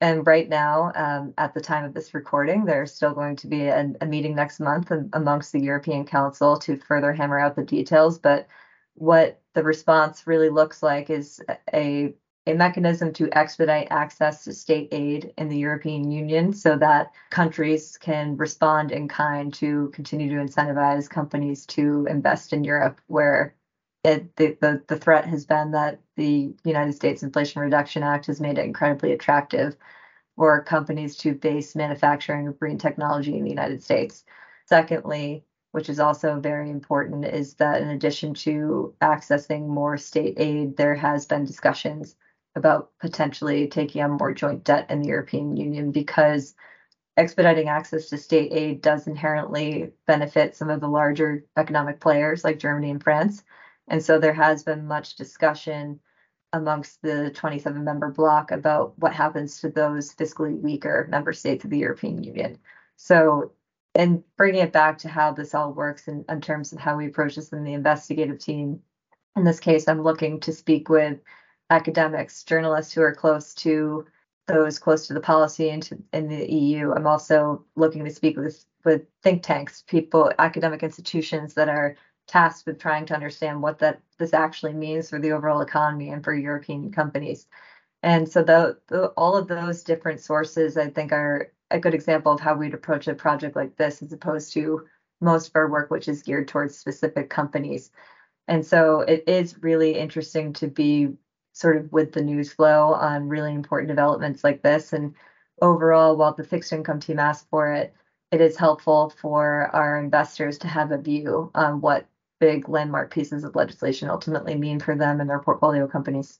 And 0.00 0.26
right 0.26 0.48
now, 0.48 0.92
um, 0.94 1.32
at 1.38 1.54
the 1.54 1.60
time 1.60 1.84
of 1.84 1.94
this 1.94 2.12
recording, 2.12 2.64
there's 2.64 2.94
still 2.94 3.14
going 3.14 3.36
to 3.36 3.46
be 3.46 3.62
a, 3.62 3.92
a, 4.00 4.06
meeting 4.06 4.34
next 4.34 4.60
month 4.60 4.92
amongst 5.14 5.52
the 5.52 5.60
European 5.60 6.04
Council 6.04 6.58
to 6.58 6.76
further 6.76 7.12
hammer 7.12 7.38
out 7.38 7.56
the 7.56 7.64
details. 7.64 8.18
But 8.18 8.46
what 8.94 9.40
the 9.54 9.62
response 9.62 10.26
really 10.26 10.50
looks 10.50 10.82
like 10.82 11.08
is 11.10 11.40
a 11.72 12.14
a 12.48 12.54
mechanism 12.54 13.12
to 13.12 13.28
expedite 13.36 13.88
access 13.90 14.44
to 14.44 14.52
state 14.52 14.88
aid 14.92 15.32
in 15.36 15.48
the 15.48 15.58
European 15.58 16.12
Union 16.12 16.52
so 16.52 16.76
that 16.76 17.10
countries 17.30 17.98
can 17.98 18.36
respond 18.36 18.92
in 18.92 19.08
kind 19.08 19.52
to 19.54 19.90
continue 19.92 20.28
to 20.28 20.36
incentivize 20.36 21.10
companies 21.10 21.66
to 21.66 22.06
invest 22.08 22.52
in 22.52 22.62
Europe, 22.62 23.00
where 23.08 23.56
it, 24.06 24.36
the, 24.36 24.56
the, 24.60 24.82
the 24.86 24.96
threat 24.96 25.26
has 25.26 25.44
been 25.44 25.72
that 25.72 26.00
the 26.16 26.54
United 26.64 26.94
States 26.94 27.24
Inflation 27.24 27.60
Reduction 27.60 28.04
Act 28.04 28.26
has 28.26 28.40
made 28.40 28.56
it 28.56 28.64
incredibly 28.64 29.12
attractive 29.12 29.76
for 30.36 30.62
companies 30.62 31.16
to 31.18 31.34
base 31.34 31.74
manufacturing 31.74 32.46
of 32.46 32.58
green 32.60 32.78
technology 32.78 33.36
in 33.36 33.42
the 33.42 33.50
United 33.50 33.82
States. 33.82 34.24
Secondly, 34.66 35.44
which 35.72 35.88
is 35.88 35.98
also 35.98 36.38
very 36.38 36.70
important, 36.70 37.24
is 37.24 37.54
that 37.54 37.82
in 37.82 37.88
addition 37.88 38.32
to 38.32 38.94
accessing 39.02 39.66
more 39.66 39.96
state 39.96 40.34
aid, 40.36 40.76
there 40.76 40.94
has 40.94 41.26
been 41.26 41.44
discussions 41.44 42.14
about 42.54 42.90
potentially 43.00 43.66
taking 43.66 44.02
on 44.02 44.12
more 44.12 44.32
joint 44.32 44.62
debt 44.64 44.88
in 44.88 45.02
the 45.02 45.08
European 45.08 45.56
Union 45.56 45.90
because 45.90 46.54
expediting 47.16 47.68
access 47.68 48.08
to 48.08 48.18
state 48.18 48.52
aid 48.52 48.82
does 48.82 49.06
inherently 49.06 49.92
benefit 50.06 50.56
some 50.56 50.70
of 50.70 50.80
the 50.80 50.88
larger 50.88 51.44
economic 51.56 52.00
players 52.00 52.44
like 52.44 52.58
Germany 52.58 52.90
and 52.90 53.02
France 53.02 53.42
And 53.88 54.02
so 54.02 54.18
there 54.18 54.34
has 54.34 54.62
been 54.62 54.86
much 54.86 55.16
discussion 55.16 56.00
amongst 56.52 57.02
the 57.02 57.30
27 57.30 57.84
member 57.84 58.10
bloc 58.10 58.50
about 58.50 58.98
what 58.98 59.12
happens 59.12 59.60
to 59.60 59.68
those 59.68 60.14
fiscally 60.14 60.58
weaker 60.60 61.06
member 61.10 61.32
states 61.32 61.64
of 61.64 61.70
the 61.70 61.78
European 61.78 62.22
Union. 62.22 62.58
So, 62.96 63.52
and 63.94 64.22
bringing 64.36 64.62
it 64.62 64.72
back 64.72 64.98
to 64.98 65.08
how 65.08 65.32
this 65.32 65.54
all 65.54 65.72
works 65.72 66.08
in, 66.08 66.24
in 66.28 66.40
terms 66.40 66.72
of 66.72 66.78
how 66.78 66.96
we 66.96 67.06
approach 67.06 67.36
this 67.36 67.52
in 67.52 67.64
the 67.64 67.74
investigative 67.74 68.38
team, 68.38 68.80
in 69.36 69.44
this 69.44 69.60
case, 69.60 69.86
I'm 69.86 70.02
looking 70.02 70.40
to 70.40 70.52
speak 70.52 70.88
with 70.88 71.18
academics, 71.70 72.42
journalists 72.42 72.92
who 72.92 73.02
are 73.02 73.14
close 73.14 73.54
to 73.54 74.06
those 74.46 74.78
close 74.78 75.08
to 75.08 75.14
the 75.14 75.20
policy 75.20 75.68
in 75.68 76.28
the 76.28 76.52
EU. 76.52 76.92
I'm 76.92 77.06
also 77.06 77.64
looking 77.74 78.04
to 78.04 78.10
speak 78.10 78.36
with 78.36 78.64
with 78.84 79.02
think 79.22 79.42
tanks, 79.42 79.82
people, 79.86 80.32
academic 80.38 80.84
institutions 80.84 81.54
that 81.54 81.68
are 81.68 81.96
tasked 82.26 82.66
with 82.66 82.78
trying 82.78 83.06
to 83.06 83.14
understand 83.14 83.62
what 83.62 83.78
that 83.78 84.00
this 84.18 84.34
actually 84.34 84.72
means 84.74 85.10
for 85.10 85.18
the 85.18 85.32
overall 85.32 85.60
economy 85.60 86.10
and 86.10 86.24
for 86.24 86.34
European 86.34 86.90
companies. 86.90 87.46
And 88.02 88.28
so 88.28 88.42
the, 88.42 88.78
the 88.88 89.08
all 89.16 89.36
of 89.36 89.48
those 89.48 89.82
different 89.82 90.20
sources, 90.20 90.76
I 90.76 90.90
think, 90.90 91.12
are 91.12 91.52
a 91.70 91.78
good 91.80 91.94
example 91.94 92.32
of 92.32 92.40
how 92.40 92.54
we'd 92.54 92.74
approach 92.74 93.08
a 93.08 93.14
project 93.14 93.56
like 93.56 93.76
this, 93.76 94.02
as 94.02 94.12
opposed 94.12 94.52
to 94.54 94.86
most 95.20 95.48
of 95.48 95.56
our 95.56 95.68
work, 95.68 95.90
which 95.90 96.08
is 96.08 96.22
geared 96.22 96.48
towards 96.48 96.76
specific 96.76 97.30
companies. 97.30 97.90
And 98.48 98.64
so 98.64 99.00
it 99.00 99.24
is 99.26 99.62
really 99.62 99.98
interesting 99.98 100.52
to 100.54 100.68
be 100.68 101.16
sort 101.52 101.76
of 101.76 101.90
with 101.92 102.12
the 102.12 102.22
news 102.22 102.52
flow 102.52 102.92
on 102.92 103.28
really 103.28 103.54
important 103.54 103.88
developments 103.88 104.44
like 104.44 104.62
this. 104.62 104.92
And 104.92 105.14
overall, 105.62 106.16
while 106.16 106.34
the 106.34 106.44
fixed 106.44 106.72
income 106.72 107.00
team 107.00 107.18
asked 107.18 107.48
for 107.50 107.72
it, 107.72 107.94
it 108.30 108.40
is 108.40 108.56
helpful 108.56 109.10
for 109.10 109.70
our 109.74 109.98
investors 109.98 110.58
to 110.58 110.68
have 110.68 110.92
a 110.92 110.98
view 110.98 111.50
on 111.54 111.80
what 111.80 112.06
big 112.38 112.68
landmark 112.68 113.12
pieces 113.12 113.44
of 113.44 113.56
legislation 113.56 114.10
ultimately 114.10 114.54
mean 114.54 114.80
for 114.80 114.94
them 114.94 115.20
and 115.20 115.28
their 115.28 115.40
portfolio 115.40 115.86
companies. 115.86 116.38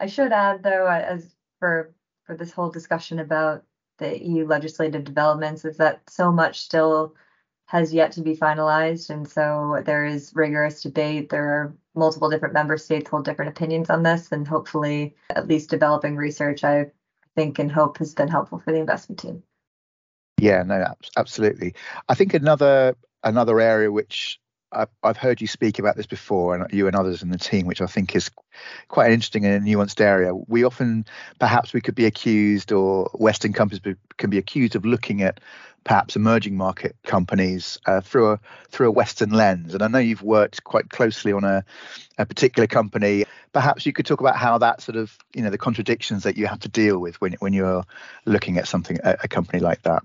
I 0.00 0.06
should 0.06 0.32
add, 0.32 0.62
though, 0.62 0.86
uh, 0.86 1.04
as 1.06 1.34
for 1.58 1.94
for 2.24 2.36
this 2.36 2.52
whole 2.52 2.70
discussion 2.70 3.18
about 3.18 3.64
the 3.98 4.22
EU 4.24 4.46
legislative 4.46 5.04
developments, 5.04 5.64
is 5.64 5.76
that 5.76 6.02
so 6.08 6.32
much 6.32 6.60
still 6.60 7.14
has 7.66 7.92
yet 7.92 8.12
to 8.12 8.20
be 8.20 8.36
finalized, 8.36 9.10
and 9.10 9.28
so 9.28 9.82
there 9.84 10.04
is 10.04 10.32
rigorous 10.34 10.82
debate. 10.82 11.30
There 11.30 11.48
are 11.48 11.74
multiple 11.94 12.30
different 12.30 12.54
member 12.54 12.76
states 12.76 13.10
hold 13.10 13.24
different 13.24 13.50
opinions 13.50 13.90
on 13.90 14.02
this, 14.02 14.32
and 14.32 14.46
hopefully, 14.46 15.14
at 15.30 15.48
least 15.48 15.70
developing 15.70 16.16
research, 16.16 16.64
I 16.64 16.90
think 17.34 17.58
and 17.58 17.72
hope 17.72 17.98
has 17.98 18.14
been 18.14 18.28
helpful 18.28 18.58
for 18.58 18.72
the 18.72 18.80
investment 18.80 19.20
team. 19.20 19.42
Yeah, 20.38 20.62
no, 20.64 20.84
absolutely. 21.16 21.74
I 22.08 22.14
think 22.14 22.34
another 22.34 22.96
another 23.22 23.60
area 23.60 23.90
which 23.90 24.40
I've, 24.72 24.88
I've 25.02 25.16
heard 25.16 25.40
you 25.40 25.46
speak 25.46 25.78
about 25.78 25.96
this 25.96 26.06
before, 26.06 26.54
and 26.54 26.72
you 26.72 26.86
and 26.86 26.96
others 26.96 27.22
in 27.22 27.30
the 27.30 27.38
team, 27.38 27.66
which 27.66 27.80
I 27.80 27.86
think 27.86 28.16
is 28.16 28.30
quite 28.88 29.06
an 29.06 29.12
interesting 29.12 29.44
and 29.44 29.66
nuanced 29.66 30.00
area. 30.00 30.34
We 30.34 30.64
often, 30.64 31.04
perhaps, 31.38 31.72
we 31.72 31.80
could 31.80 31.94
be 31.94 32.06
accused, 32.06 32.72
or 32.72 33.10
Western 33.14 33.52
companies 33.52 33.96
can 34.16 34.30
be 34.30 34.38
accused 34.38 34.74
of 34.74 34.84
looking 34.84 35.22
at 35.22 35.40
perhaps 35.84 36.14
emerging 36.14 36.56
market 36.56 36.94
companies 37.04 37.78
uh, 37.86 38.00
through 38.00 38.32
a 38.32 38.40
through 38.68 38.88
a 38.88 38.92
Western 38.92 39.30
lens. 39.30 39.74
And 39.74 39.82
I 39.82 39.88
know 39.88 39.98
you've 39.98 40.22
worked 40.22 40.64
quite 40.64 40.90
closely 40.90 41.32
on 41.32 41.44
a, 41.44 41.64
a 42.18 42.26
particular 42.26 42.66
company. 42.66 43.24
Perhaps 43.52 43.84
you 43.84 43.92
could 43.92 44.06
talk 44.06 44.20
about 44.20 44.36
how 44.36 44.58
that 44.58 44.80
sort 44.80 44.96
of, 44.96 45.16
you 45.34 45.42
know, 45.42 45.50
the 45.50 45.58
contradictions 45.58 46.22
that 46.22 46.36
you 46.36 46.46
have 46.46 46.60
to 46.60 46.68
deal 46.68 46.98
with 46.98 47.20
when 47.20 47.32
when 47.40 47.52
you're 47.52 47.84
looking 48.26 48.58
at 48.58 48.68
something 48.68 48.98
a, 49.04 49.16
a 49.24 49.28
company 49.28 49.60
like 49.60 49.82
that. 49.82 50.02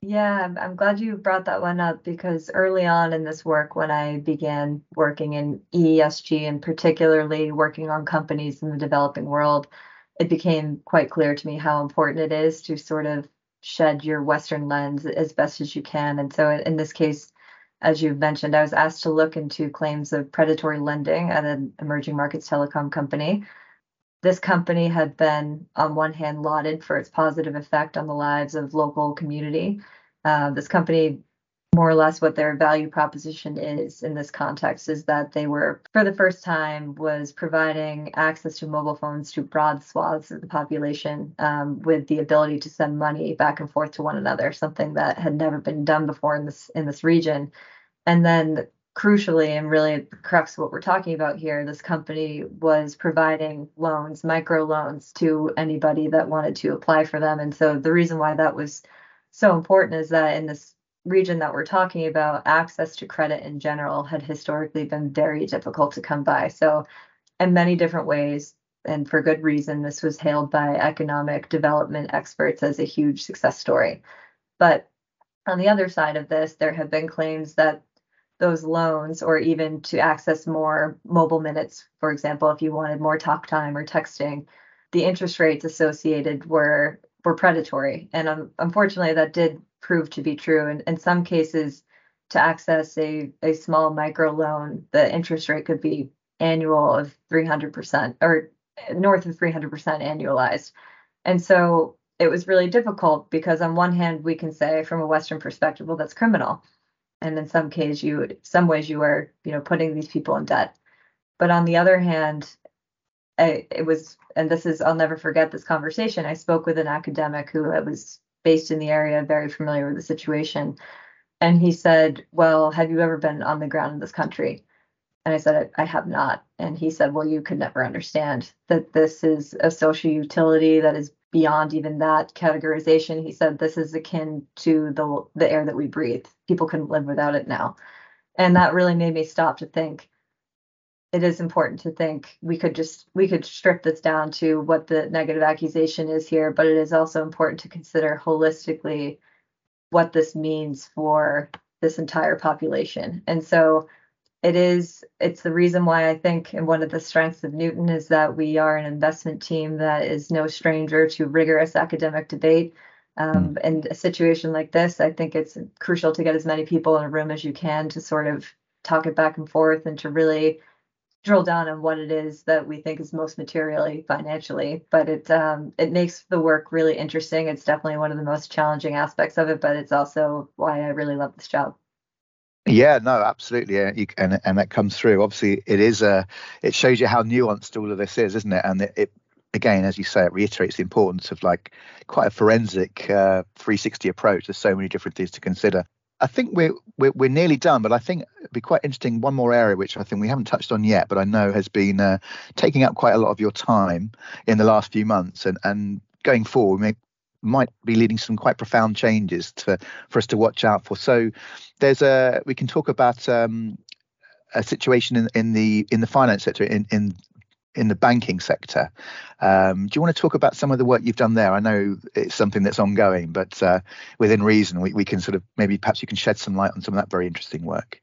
Yeah, 0.00 0.48
I'm, 0.60 0.76
glad 0.76 1.00
you 1.00 1.16
brought 1.16 1.44
that 1.46 1.60
one 1.60 1.80
up 1.80 2.04
because 2.04 2.50
early 2.54 2.86
on 2.86 3.12
in 3.12 3.24
this 3.24 3.44
work, 3.44 3.74
when 3.74 3.90
I 3.90 4.18
began 4.18 4.80
working 4.94 5.32
in 5.32 5.60
ESG 5.72 6.48
and 6.48 6.62
particularly 6.62 7.50
working 7.50 7.90
on 7.90 8.04
companies 8.04 8.62
in 8.62 8.70
the 8.70 8.76
developing 8.78 9.24
world, 9.24 9.66
it 10.20 10.28
became 10.28 10.80
quite 10.84 11.10
clear 11.10 11.34
to 11.34 11.46
me 11.46 11.56
how 11.56 11.80
important 11.82 12.20
it 12.20 12.32
is 12.32 12.62
to 12.62 12.76
sort 12.76 13.06
of 13.06 13.26
shed 13.60 14.04
your 14.04 14.22
Western 14.22 14.68
lens 14.68 15.04
as 15.04 15.32
best 15.32 15.60
as 15.60 15.74
you 15.74 15.82
can. 15.82 16.18
And 16.20 16.32
so 16.32 16.48
in 16.64 16.76
this 16.76 16.92
case, 16.92 17.32
as 17.82 18.00
you've 18.00 18.18
mentioned, 18.18 18.54
I 18.54 18.62
was 18.62 18.72
asked 18.72 19.02
to 19.02 19.10
look 19.10 19.36
into 19.36 19.68
claims 19.70 20.12
of 20.12 20.30
predatory 20.30 20.78
lending 20.78 21.30
at 21.30 21.44
an 21.44 21.72
emerging 21.80 22.16
markets 22.16 22.48
telecom 22.48 22.90
company 22.92 23.42
this 24.22 24.38
company 24.40 24.88
had 24.88 25.16
been, 25.16 25.66
on 25.76 25.94
one 25.94 26.12
hand, 26.12 26.42
lauded 26.42 26.82
for 26.82 26.96
its 26.96 27.08
positive 27.08 27.54
effect 27.54 27.96
on 27.96 28.06
the 28.06 28.14
lives 28.14 28.54
of 28.54 28.74
local 28.74 29.12
community. 29.12 29.80
Uh, 30.24 30.50
this 30.50 30.66
company, 30.66 31.20
more 31.74 31.88
or 31.88 31.94
less, 31.94 32.20
what 32.20 32.34
their 32.34 32.56
value 32.56 32.88
proposition 32.88 33.56
is 33.56 34.02
in 34.02 34.14
this 34.14 34.30
context 34.30 34.88
is 34.88 35.04
that 35.04 35.32
they 35.32 35.46
were, 35.46 35.82
for 35.92 36.02
the 36.02 36.14
first 36.14 36.42
time, 36.42 36.96
was 36.96 37.32
providing 37.32 38.12
access 38.16 38.58
to 38.58 38.66
mobile 38.66 38.96
phones 38.96 39.30
to 39.32 39.42
broad 39.42 39.84
swaths 39.84 40.32
of 40.32 40.40
the 40.40 40.46
population 40.48 41.34
um, 41.38 41.80
with 41.82 42.08
the 42.08 42.18
ability 42.18 42.58
to 42.58 42.70
send 42.70 42.98
money 42.98 43.34
back 43.34 43.60
and 43.60 43.70
forth 43.70 43.92
to 43.92 44.02
one 44.02 44.16
another, 44.16 44.50
something 44.50 44.94
that 44.94 45.18
had 45.18 45.34
never 45.34 45.58
been 45.58 45.84
done 45.84 46.06
before 46.06 46.34
in 46.34 46.44
this 46.44 46.70
in 46.74 46.86
this 46.86 47.04
region. 47.04 47.52
And 48.04 48.26
then 48.26 48.66
crucially 48.98 49.50
and 49.50 49.70
really 49.70 50.00
the 50.00 50.16
crux 50.16 50.54
of 50.54 50.62
what 50.62 50.72
we're 50.72 50.80
talking 50.80 51.14
about 51.14 51.38
here, 51.38 51.64
this 51.64 51.80
company 51.80 52.42
was 52.58 52.96
providing 52.96 53.68
loans, 53.76 54.24
micro 54.24 54.64
loans 54.64 55.12
to 55.12 55.52
anybody 55.56 56.08
that 56.08 56.28
wanted 56.28 56.56
to 56.56 56.72
apply 56.72 57.04
for 57.04 57.20
them. 57.20 57.38
And 57.38 57.54
so 57.54 57.78
the 57.78 57.92
reason 57.92 58.18
why 58.18 58.34
that 58.34 58.56
was 58.56 58.82
so 59.30 59.54
important 59.54 60.00
is 60.00 60.08
that 60.08 60.36
in 60.36 60.46
this 60.46 60.74
region 61.04 61.38
that 61.38 61.52
we're 61.52 61.64
talking 61.64 62.08
about, 62.08 62.42
access 62.44 62.96
to 62.96 63.06
credit 63.06 63.44
in 63.44 63.60
general 63.60 64.02
had 64.02 64.20
historically 64.20 64.84
been 64.84 65.12
very 65.12 65.46
difficult 65.46 65.92
to 65.92 66.00
come 66.00 66.24
by. 66.24 66.48
So, 66.48 66.84
in 67.38 67.52
many 67.52 67.76
different 67.76 68.08
ways, 68.08 68.56
and 68.84 69.08
for 69.08 69.22
good 69.22 69.44
reason, 69.44 69.82
this 69.82 70.02
was 70.02 70.18
hailed 70.18 70.50
by 70.50 70.74
economic 70.74 71.48
development 71.48 72.10
experts 72.12 72.64
as 72.64 72.80
a 72.80 72.84
huge 72.84 73.22
success 73.22 73.58
story. 73.58 74.02
But 74.58 74.90
on 75.46 75.58
the 75.58 75.68
other 75.68 75.88
side 75.88 76.16
of 76.16 76.28
this, 76.28 76.54
there 76.54 76.72
have 76.72 76.90
been 76.90 77.06
claims 77.06 77.54
that 77.54 77.82
those 78.38 78.64
loans 78.64 79.22
or 79.22 79.38
even 79.38 79.80
to 79.82 79.98
access 79.98 80.46
more 80.46 80.98
mobile 81.04 81.40
minutes, 81.40 81.86
for 81.98 82.12
example, 82.12 82.50
if 82.50 82.62
you 82.62 82.72
wanted 82.72 83.00
more 83.00 83.18
talk 83.18 83.46
time 83.46 83.76
or 83.76 83.84
texting, 83.84 84.46
the 84.92 85.04
interest 85.04 85.38
rates 85.40 85.64
associated 85.64 86.46
were 86.46 87.00
were 87.24 87.34
predatory. 87.34 88.08
And 88.12 88.28
um, 88.28 88.50
unfortunately, 88.58 89.14
that 89.14 89.32
did 89.32 89.60
prove 89.80 90.08
to 90.10 90.22
be 90.22 90.36
true. 90.36 90.68
And 90.68 90.82
in 90.86 90.96
some 90.96 91.24
cases, 91.24 91.82
to 92.30 92.40
access 92.40 92.96
a, 92.98 93.32
a 93.42 93.52
small 93.52 93.90
micro 93.90 94.30
loan, 94.32 94.86
the 94.92 95.12
interest 95.12 95.48
rate 95.48 95.64
could 95.64 95.80
be 95.80 96.10
annual 96.40 96.94
of 96.94 97.16
300% 97.30 98.16
or 98.20 98.50
north 98.94 99.26
of 99.26 99.36
300% 99.36 99.70
annualized. 100.02 100.72
And 101.24 101.42
so 101.42 101.96
it 102.18 102.28
was 102.28 102.48
really 102.48 102.68
difficult 102.68 103.30
because 103.30 103.60
on 103.60 103.74
one 103.74 103.92
hand, 103.92 104.24
we 104.24 104.34
can 104.34 104.52
say 104.52 104.82
from 104.84 105.00
a 105.00 105.06
Western 105.06 105.40
perspective, 105.40 105.86
well, 105.86 105.96
that's 105.96 106.14
criminal 106.14 106.62
and 107.20 107.38
in 107.38 107.48
some 107.48 107.70
case 107.70 108.02
you 108.02 108.36
some 108.42 108.66
ways 108.66 108.88
you 108.88 109.02
are 109.02 109.32
you 109.44 109.52
know 109.52 109.60
putting 109.60 109.94
these 109.94 110.08
people 110.08 110.36
in 110.36 110.44
debt. 110.44 110.76
But 111.38 111.50
on 111.50 111.64
the 111.64 111.76
other 111.76 111.98
hand 111.98 112.54
I, 113.38 113.66
it 113.70 113.86
was 113.86 114.16
and 114.36 114.50
this 114.50 114.66
is 114.66 114.80
i'll 114.80 114.94
never 114.94 115.16
forget 115.16 115.50
this 115.50 115.64
conversation. 115.64 116.26
I 116.26 116.34
spoke 116.34 116.66
with 116.66 116.78
an 116.78 116.88
academic 116.88 117.50
who 117.50 117.64
was 117.64 118.20
based 118.44 118.70
in 118.70 118.78
the 118.78 118.90
area 118.90 119.22
very 119.22 119.48
familiar 119.48 119.86
with 119.86 119.96
the 119.96 120.02
situation. 120.02 120.76
And 121.40 121.60
he 121.60 121.72
said 121.72 122.26
well 122.32 122.70
have 122.70 122.90
you 122.90 123.00
ever 123.00 123.18
been 123.18 123.42
on 123.42 123.60
the 123.60 123.68
ground 123.68 123.94
in 123.94 124.00
this 124.00 124.12
country? 124.12 124.64
And 125.24 125.34
i 125.34 125.38
said 125.38 125.70
i 125.76 125.84
have 125.84 126.06
not. 126.06 126.44
And 126.58 126.78
he 126.78 126.90
said 126.90 127.14
well 127.14 127.26
you 127.26 127.42
could 127.42 127.58
never 127.58 127.84
understand 127.84 128.52
that 128.68 128.92
this 128.92 129.24
is 129.24 129.54
a 129.60 129.70
social 129.70 130.10
utility 130.10 130.80
that 130.80 130.96
is 130.96 131.12
beyond 131.30 131.74
even 131.74 131.98
that 131.98 132.34
categorization. 132.34 133.22
He 133.22 133.32
said 133.32 133.58
this 133.58 133.76
is 133.76 133.94
akin 133.94 134.46
to 134.56 134.92
the 134.92 135.24
the 135.34 135.50
air 135.50 135.64
that 135.64 135.76
we 135.76 135.86
breathe. 135.86 136.26
People 136.46 136.68
couldn't 136.68 136.90
live 136.90 137.04
without 137.04 137.34
it 137.34 137.48
now. 137.48 137.76
And 138.36 138.56
that 138.56 138.74
really 138.74 138.94
made 138.94 139.14
me 139.14 139.24
stop 139.24 139.58
to 139.58 139.66
think 139.66 140.08
it 141.12 141.22
is 141.22 141.40
important 141.40 141.80
to 141.80 141.90
think 141.90 142.36
we 142.42 142.58
could 142.58 142.74
just 142.74 143.08
we 143.14 143.28
could 143.28 143.44
strip 143.44 143.82
this 143.82 144.00
down 144.00 144.30
to 144.30 144.60
what 144.60 144.86
the 144.86 145.08
negative 145.10 145.42
accusation 145.42 146.08
is 146.08 146.28
here, 146.28 146.50
but 146.50 146.66
it 146.66 146.76
is 146.76 146.92
also 146.92 147.22
important 147.22 147.60
to 147.60 147.68
consider 147.68 148.20
holistically 148.22 149.18
what 149.90 150.12
this 150.12 150.34
means 150.34 150.86
for 150.94 151.50
this 151.80 151.98
entire 151.98 152.36
population. 152.36 153.22
And 153.26 153.42
so 153.42 153.88
it 154.42 154.54
is 154.54 155.04
it's 155.20 155.42
the 155.42 155.52
reason 155.52 155.84
why 155.84 156.08
i 156.08 156.16
think 156.16 156.52
and 156.52 156.66
one 156.66 156.82
of 156.82 156.90
the 156.90 157.00
strengths 157.00 157.44
of 157.44 157.54
newton 157.54 157.88
is 157.88 158.08
that 158.08 158.36
we 158.36 158.56
are 158.56 158.76
an 158.76 158.86
investment 158.86 159.42
team 159.42 159.78
that 159.78 160.04
is 160.04 160.30
no 160.30 160.46
stranger 160.46 161.08
to 161.08 161.26
rigorous 161.26 161.76
academic 161.76 162.28
debate. 162.28 162.74
Um, 163.16 163.54
mm. 163.54 163.58
and 163.64 163.86
a 163.86 163.94
situation 163.94 164.52
like 164.52 164.70
this 164.70 165.00
i 165.00 165.10
think 165.10 165.34
it's 165.34 165.58
crucial 165.80 166.12
to 166.12 166.22
get 166.22 166.36
as 166.36 166.46
many 166.46 166.64
people 166.64 166.96
in 166.98 167.04
a 167.04 167.10
room 167.10 167.30
as 167.30 167.42
you 167.42 167.52
can 167.52 167.88
to 167.90 168.00
sort 168.00 168.28
of 168.28 168.46
talk 168.84 169.06
it 169.06 169.16
back 169.16 169.38
and 169.38 169.50
forth 169.50 169.86
and 169.86 169.98
to 169.98 170.10
really 170.10 170.60
drill 171.24 171.42
down 171.42 171.68
on 171.68 171.82
what 171.82 171.98
it 171.98 172.12
is 172.12 172.44
that 172.44 172.66
we 172.66 172.80
think 172.80 173.00
is 173.00 173.12
most 173.12 173.38
materially 173.38 174.04
financially. 174.06 174.84
But 174.88 175.08
it 175.08 175.30
um, 175.32 175.72
it 175.76 175.90
makes 175.90 176.22
the 176.30 176.40
work 176.40 176.70
really 176.70 176.96
interesting. 176.96 177.48
It's 177.48 177.64
definitely 177.64 177.98
one 177.98 178.12
of 178.12 178.18
the 178.18 178.24
most 178.24 178.52
challenging 178.52 178.94
aspects 178.94 179.36
of 179.36 179.48
it 179.48 179.60
but 179.60 179.76
it's 179.76 179.92
also 179.92 180.48
why 180.56 180.80
i 180.80 180.86
really 180.88 181.16
love 181.16 181.34
this 181.36 181.48
job 181.48 181.74
Yeah, 182.68 182.98
no, 183.02 183.22
absolutely, 183.22 183.76
yeah, 183.76 183.92
you, 183.94 184.06
and 184.18 184.40
and 184.44 184.58
that 184.58 184.70
comes 184.70 184.96
through. 184.96 185.22
Obviously, 185.22 185.62
it 185.66 185.80
is 185.80 186.02
a. 186.02 186.26
It 186.62 186.74
shows 186.74 187.00
you 187.00 187.06
how 187.06 187.22
nuanced 187.22 187.80
all 187.80 187.90
of 187.90 187.98
this 187.98 188.18
is, 188.18 188.34
isn't 188.34 188.52
it? 188.52 188.64
And 188.64 188.82
it, 188.82 188.92
it 188.96 189.12
again, 189.54 189.84
as 189.84 189.96
you 189.96 190.04
say, 190.04 190.24
it 190.24 190.32
reiterates 190.32 190.76
the 190.76 190.82
importance 190.82 191.30
of 191.30 191.42
like 191.42 191.72
quite 192.06 192.26
a 192.26 192.30
forensic 192.30 193.08
uh, 193.10 193.42
360 193.56 194.08
approach. 194.08 194.46
There's 194.46 194.58
so 194.58 194.74
many 194.74 194.88
different 194.88 195.16
things 195.16 195.30
to 195.32 195.40
consider. 195.40 195.84
I 196.20 196.26
think 196.26 196.50
we're, 196.52 196.72
we're, 196.98 197.12
we're 197.12 197.30
nearly 197.30 197.56
done, 197.56 197.80
but 197.80 197.92
I 197.92 197.98
think 197.98 198.24
it'd 198.40 198.52
be 198.52 198.60
quite 198.60 198.80
interesting. 198.82 199.20
One 199.20 199.34
more 199.34 199.52
area 199.52 199.76
which 199.76 199.96
I 199.96 200.02
think 200.02 200.20
we 200.20 200.28
haven't 200.28 200.46
touched 200.46 200.72
on 200.72 200.82
yet, 200.82 201.08
but 201.08 201.16
I 201.16 201.24
know 201.24 201.52
has 201.52 201.68
been 201.68 202.00
uh, 202.00 202.18
taking 202.56 202.82
up 202.82 202.96
quite 202.96 203.12
a 203.14 203.18
lot 203.18 203.30
of 203.30 203.38
your 203.38 203.52
time 203.52 204.10
in 204.46 204.58
the 204.58 204.64
last 204.64 204.92
few 204.92 205.06
months, 205.06 205.46
and 205.46 205.58
and 205.64 206.00
going 206.24 206.44
forward, 206.44 206.96
might 207.42 207.68
be 207.84 207.94
leading 207.94 208.18
some 208.18 208.36
quite 208.36 208.58
profound 208.58 208.96
changes 208.96 209.52
to 209.52 209.78
for 210.08 210.18
us 210.18 210.26
to 210.28 210.36
watch 210.36 210.64
out 210.64 210.84
for. 210.84 210.96
So 210.96 211.30
there's 211.80 212.02
a 212.02 212.42
we 212.46 212.54
can 212.54 212.66
talk 212.66 212.88
about 212.88 213.28
um, 213.28 213.78
a 214.54 214.62
situation 214.62 215.16
in, 215.16 215.28
in 215.34 215.52
the 215.52 215.86
in 215.90 216.00
the 216.00 216.06
finance 216.06 216.44
sector 216.44 216.64
in 216.64 216.86
in 216.90 217.14
in 217.74 217.88
the 217.88 217.94
banking 217.94 218.40
sector. 218.40 218.90
Um, 219.40 219.86
do 219.86 219.96
you 219.96 220.02
want 220.02 220.14
to 220.14 220.20
talk 220.20 220.34
about 220.34 220.56
some 220.56 220.72
of 220.72 220.78
the 220.78 220.84
work 220.84 221.02
you've 221.04 221.16
done 221.16 221.34
there? 221.34 221.52
I 221.52 221.60
know 221.60 221.96
it's 222.14 222.34
something 222.34 222.64
that's 222.64 222.80
ongoing, 222.80 223.30
but 223.30 223.62
uh, 223.62 223.80
within 224.18 224.42
reason, 224.42 224.80
we, 224.80 224.92
we 224.92 225.04
can 225.04 225.20
sort 225.20 225.36
of 225.36 225.42
maybe 225.56 225.78
perhaps 225.78 226.02
you 226.02 226.08
can 226.08 226.16
shed 226.16 226.38
some 226.38 226.56
light 226.56 226.72
on 226.74 226.82
some 226.82 226.94
of 226.94 227.00
that 227.00 227.10
very 227.10 227.26
interesting 227.26 227.64
work. 227.64 228.00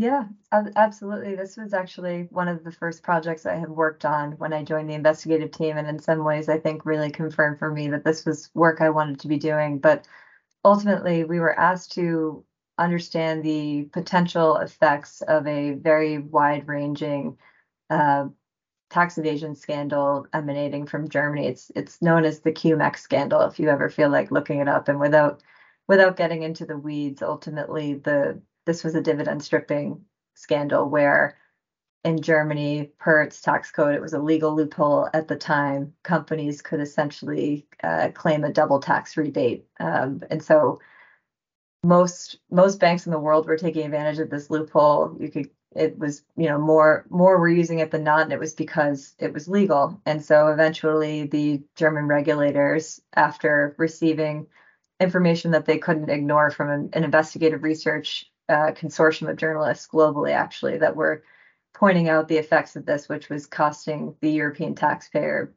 Yeah, 0.00 0.28
absolutely. 0.76 1.34
This 1.34 1.58
was 1.58 1.74
actually 1.74 2.22
one 2.30 2.48
of 2.48 2.64
the 2.64 2.72
first 2.72 3.02
projects 3.02 3.44
I 3.44 3.56
had 3.56 3.68
worked 3.68 4.06
on 4.06 4.32
when 4.38 4.54
I 4.54 4.64
joined 4.64 4.88
the 4.88 4.94
investigative 4.94 5.50
team. 5.50 5.76
And 5.76 5.86
in 5.86 5.98
some 5.98 6.24
ways, 6.24 6.48
I 6.48 6.58
think 6.58 6.86
really 6.86 7.10
confirmed 7.10 7.58
for 7.58 7.70
me 7.70 7.88
that 7.88 8.02
this 8.04 8.24
was 8.24 8.50
work 8.54 8.80
I 8.80 8.88
wanted 8.88 9.20
to 9.20 9.28
be 9.28 9.38
doing. 9.38 9.78
But 9.78 10.06
ultimately, 10.64 11.24
we 11.24 11.40
were 11.40 11.58
asked 11.58 11.92
to 11.94 12.44
understand 12.78 13.44
the 13.44 13.84
potential 13.92 14.56
effects 14.58 15.22
of 15.22 15.46
a 15.46 15.72
very 15.74 16.18
wide 16.18 16.68
ranging 16.68 17.38
uh, 17.90 18.28
tax 18.90 19.18
evasion 19.18 19.54
scandal 19.54 20.26
emanating 20.34 20.86
from 20.86 21.08
Germany. 21.08 21.46
It's 21.48 21.70
it's 21.76 22.02
known 22.02 22.24
as 22.24 22.40
the 22.40 22.52
CumEx 22.52 22.98
scandal. 22.98 23.42
If 23.42 23.58
you 23.60 23.68
ever 23.70 23.88
feel 23.88 24.10
like 24.10 24.30
looking 24.30 24.60
it 24.60 24.68
up, 24.68 24.88
and 24.88 25.00
without 25.00 25.42
without 25.88 26.16
getting 26.16 26.42
into 26.42 26.66
the 26.66 26.78
weeds, 26.78 27.22
ultimately 27.22 27.94
the 27.94 28.40
this 28.66 28.84
was 28.84 28.94
a 28.94 29.02
dividend 29.02 29.42
stripping 29.42 30.04
scandal 30.34 30.88
where 30.88 31.36
in 32.04 32.22
Germany, 32.22 32.92
per 32.98 33.22
its 33.22 33.42
tax 33.42 33.70
code, 33.70 33.94
it 33.94 34.00
was 34.00 34.14
a 34.14 34.18
legal 34.18 34.54
loophole 34.54 35.08
at 35.12 35.28
the 35.28 35.36
time. 35.36 35.92
Companies 36.02 36.62
could 36.62 36.80
essentially 36.80 37.66
uh, 37.82 38.08
claim 38.14 38.42
a 38.42 38.52
double 38.52 38.80
tax 38.80 39.16
rebate, 39.18 39.66
um, 39.80 40.22
and 40.30 40.42
so 40.42 40.80
most 41.82 42.38
most 42.50 42.80
banks 42.80 43.06
in 43.06 43.12
the 43.12 43.18
world 43.18 43.46
were 43.46 43.56
taking 43.56 43.84
advantage 43.84 44.18
of 44.18 44.30
this 44.30 44.50
loophole. 44.50 45.16
You 45.20 45.30
could 45.30 45.50
it 45.74 45.98
was 45.98 46.22
you 46.36 46.48
know 46.48 46.58
more 46.58 47.06
more 47.10 47.38
were 47.38 47.48
using 47.48 47.78
it 47.78 47.90
than 47.90 48.04
not 48.04 48.22
and 48.22 48.32
it 48.32 48.40
was 48.40 48.54
because 48.54 49.14
it 49.18 49.32
was 49.32 49.48
legal 49.48 50.00
and 50.04 50.24
so 50.24 50.48
eventually 50.48 51.26
the 51.26 51.62
german 51.76 52.06
regulators 52.06 53.00
after 53.14 53.74
receiving 53.78 54.46
information 54.98 55.52
that 55.52 55.66
they 55.66 55.78
couldn't 55.78 56.10
ignore 56.10 56.50
from 56.50 56.70
an, 56.70 56.90
an 56.92 57.04
investigative 57.04 57.62
research 57.62 58.30
uh, 58.50 58.72
consortium 58.72 59.30
of 59.30 59.36
journalists 59.36 59.88
globally 59.88 60.32
actually 60.32 60.78
that 60.78 60.96
were 60.96 61.22
pointing 61.74 62.08
out 62.08 62.28
the 62.28 62.36
effects 62.36 62.76
of 62.76 62.84
this 62.84 63.08
which 63.08 63.28
was 63.28 63.46
costing 63.46 64.14
the 64.20 64.30
european 64.30 64.74
taxpayer 64.74 65.54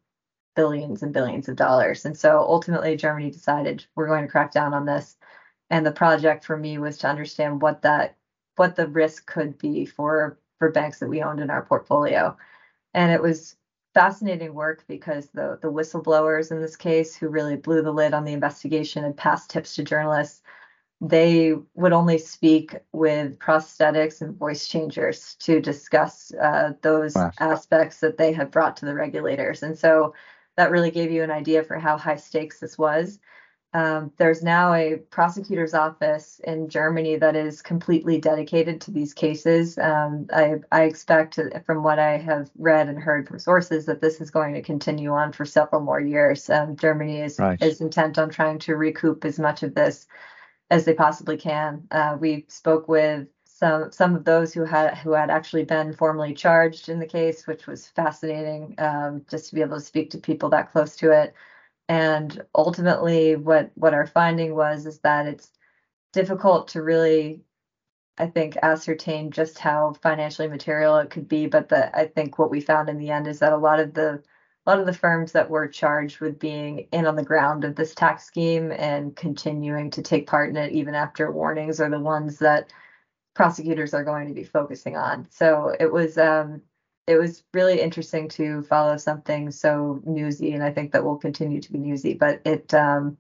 billions 0.56 1.04
and 1.04 1.14
billions 1.14 1.50
of 1.50 1.56
dollars 1.56 2.06
and 2.06 2.18
so 2.18 2.40
ultimately 2.40 2.96
germany 2.96 3.32
decided 3.32 3.86
we're 3.96 4.08
going 4.08 4.24
to 4.24 4.32
crack 4.32 4.52
down 4.52 4.74
on 4.74 4.86
this 4.86 5.18
and 5.70 5.86
the 5.86 5.92
project 5.92 6.46
for 6.46 6.56
me 6.56 6.78
was 6.78 7.00
to 7.00 7.08
understand 7.08 7.62
what 7.62 7.82
that 7.82 8.16
what 8.56 8.76
the 8.76 8.88
risk 8.88 9.26
could 9.26 9.58
be 9.58 9.86
for 9.86 10.38
for 10.60 10.72
banks 10.72 11.00
that 11.00 11.10
we 11.10 11.22
owned 11.22 11.40
in 11.40 11.50
our 11.50 11.66
portfolio. 11.66 12.38
And 12.94 13.12
it 13.12 13.22
was 13.22 13.56
fascinating 13.94 14.54
work 14.54 14.84
because 14.88 15.30
the 15.30 15.60
the 15.62 15.72
whistleblowers 15.72 16.52
in 16.52 16.62
this 16.62 16.76
case 16.76 17.16
who 17.16 17.28
really 17.28 17.56
blew 17.56 17.82
the 17.82 17.92
lid 17.92 18.14
on 18.14 18.24
the 18.24 18.34
investigation 18.34 19.04
and 19.04 19.16
passed 19.18 19.50
tips 19.50 19.76
to 19.76 19.84
journalists 19.84 20.42
they 21.04 21.54
would 21.76 21.92
only 21.92 22.18
speak 22.18 22.76
with 22.94 23.38
prosthetics 23.40 24.22
and 24.22 24.38
voice 24.38 24.68
changers 24.68 25.36
to 25.40 25.60
discuss 25.60 26.34
uh, 26.36 26.72
those 26.82 27.14
wow. 27.14 27.32
aspects 27.40 28.00
that 28.00 28.18
they 28.18 28.32
had 28.32 28.50
brought 28.50 28.78
to 28.78 28.86
the 28.86 28.96
regulators 28.96 29.64
and 29.64 29.78
so 29.78 30.14
that 30.56 30.72
really 30.72 30.92
gave 30.92 31.12
you 31.12 31.24
an 31.24 31.32
idea 31.32 31.64
for 31.64 31.78
how 31.78 31.98
high 31.98 32.16
stakes 32.16 32.60
this 32.60 32.78
was 32.78 33.20
um, 33.76 34.12
there's 34.18 34.44
now 34.44 34.74
a 34.74 34.98
prosecutor's 35.10 35.74
office 35.74 36.40
in 36.44 36.70
Germany 36.70 37.16
that 37.16 37.36
is 37.36 37.64
completely 37.64 38.20
dedicated 38.20 38.80
to 38.82 38.92
these 38.92 39.16
cases. 39.16 39.80
Um, 39.80 40.28
I, 40.32 40.58
I, 40.72 40.84
expect, 40.84 41.40
from 41.66 41.82
what 41.82 41.98
I 41.98 42.18
have 42.18 42.52
read 42.56 42.88
and 42.88 43.00
heard 43.00 43.28
from 43.28 43.40
sources, 43.40 43.88
that 43.88 44.00
this 44.00 44.22
is 44.22 44.30
going 44.30 44.54
to 44.54 44.62
continue 44.62 45.12
on 45.12 45.32
for 45.32 45.44
several 45.44 45.82
more 45.82 46.00
years. 46.00 46.52
Um, 46.52 46.76
Germany 46.76 47.22
is, 47.22 47.40
right. 47.40 47.60
is 47.64 47.82
intent 47.82 48.20
on 48.20 48.30
trying 48.30 48.60
to 48.60 48.76
recoup 48.76 49.26
as 49.26 49.40
much 49.40 49.64
of 49.64 49.74
this 49.74 50.06
as 50.74 50.86
they 50.86 50.94
possibly 50.96 51.38
can. 51.38 51.88
Uh, 51.92 52.18
we 52.20 52.46
spoke 52.50 52.88
with 52.88 53.28
some 53.46 53.92
some 53.92 54.16
of 54.16 54.26
those 54.26 54.54
who 54.54 54.64
had 54.66 54.98
who 54.98 55.12
had 55.12 55.30
actually 55.30 55.64
been 55.64 55.94
formally 55.94 56.34
charged 56.34 56.90
in 56.90 57.00
the 57.00 57.06
case, 57.06 57.46
which 57.46 57.68
was 57.68 57.88
fascinating 57.90 58.74
um, 58.80 59.24
just 59.30 59.50
to 59.50 59.56
be 59.56 59.62
able 59.62 59.78
to 59.78 59.84
speak 59.86 60.10
to 60.12 60.18
people 60.18 60.50
that 60.50 60.72
close 60.72 60.96
to 60.98 61.12
it. 61.12 61.36
And 61.90 62.44
ultimately, 62.56 63.36
what 63.36 63.72
what 63.76 63.94
our 63.94 64.08
finding 64.08 64.56
was 64.56 64.88
is 64.88 65.00
that 65.02 65.28
it's 65.28 65.52
difficult 66.14 66.70
to 66.70 66.84
really, 66.84 67.44
I 68.18 68.28
think, 68.28 68.58
ascertain 68.64 69.32
just 69.32 69.60
how 69.60 69.94
financially 70.04 70.48
material 70.50 70.98
it 70.98 71.12
could 71.12 71.28
be. 71.30 71.48
But 71.48 71.70
the 71.70 71.96
I 71.98 72.08
think 72.08 72.40
what 72.40 72.52
we 72.52 72.62
found 72.62 72.90
in 72.90 72.98
the 73.00 73.12
end 73.12 73.28
is 73.28 73.40
that 73.40 73.54
a 73.54 73.58
lot 73.58 73.80
of 73.80 73.94
the 73.96 74.24
a 74.66 74.70
lot 74.70 74.80
of 74.80 74.86
the 74.86 74.94
firms 74.94 75.34
that 75.34 75.50
were 75.50 75.68
charged 75.68 76.20
with 76.20 76.40
being 76.40 76.88
in 76.92 77.06
on 77.06 77.16
the 77.16 77.24
ground 77.24 77.66
of 77.66 77.76
this 77.76 77.94
tax 77.94 78.24
scheme 78.24 78.72
and 78.72 79.16
continuing 79.16 79.92
to 79.92 80.02
take 80.02 80.28
part 80.28 80.50
in 80.50 80.56
it 80.56 80.72
even 80.72 80.96
after 80.96 81.32
warnings 81.32 81.82
are 81.82 81.90
the 81.90 82.00
ones 82.00 82.40
that 82.40 82.72
prosecutors 83.34 83.94
are 83.94 84.04
going 84.04 84.28
to 84.28 84.34
be 84.34 84.44
focusing 84.44 84.96
on. 84.96 85.28
So 85.32 85.76
it 85.80 85.92
was 85.92 86.18
um, 86.18 86.62
it 87.08 87.18
was 87.18 87.44
really 87.54 87.82
interesting 87.82 88.30
to 88.30 88.62
follow 88.64 88.98
something 88.98 89.52
so 89.52 90.02
newsy, 90.06 90.54
and 90.54 90.64
I 90.64 90.72
think 90.72 90.92
that 90.94 91.04
will 91.04 91.18
continue 91.18 91.60
to 91.62 91.72
be 91.72 91.80
newsy. 91.80 92.14
But 92.14 92.42
it, 92.46 92.74
um, 92.74 93.18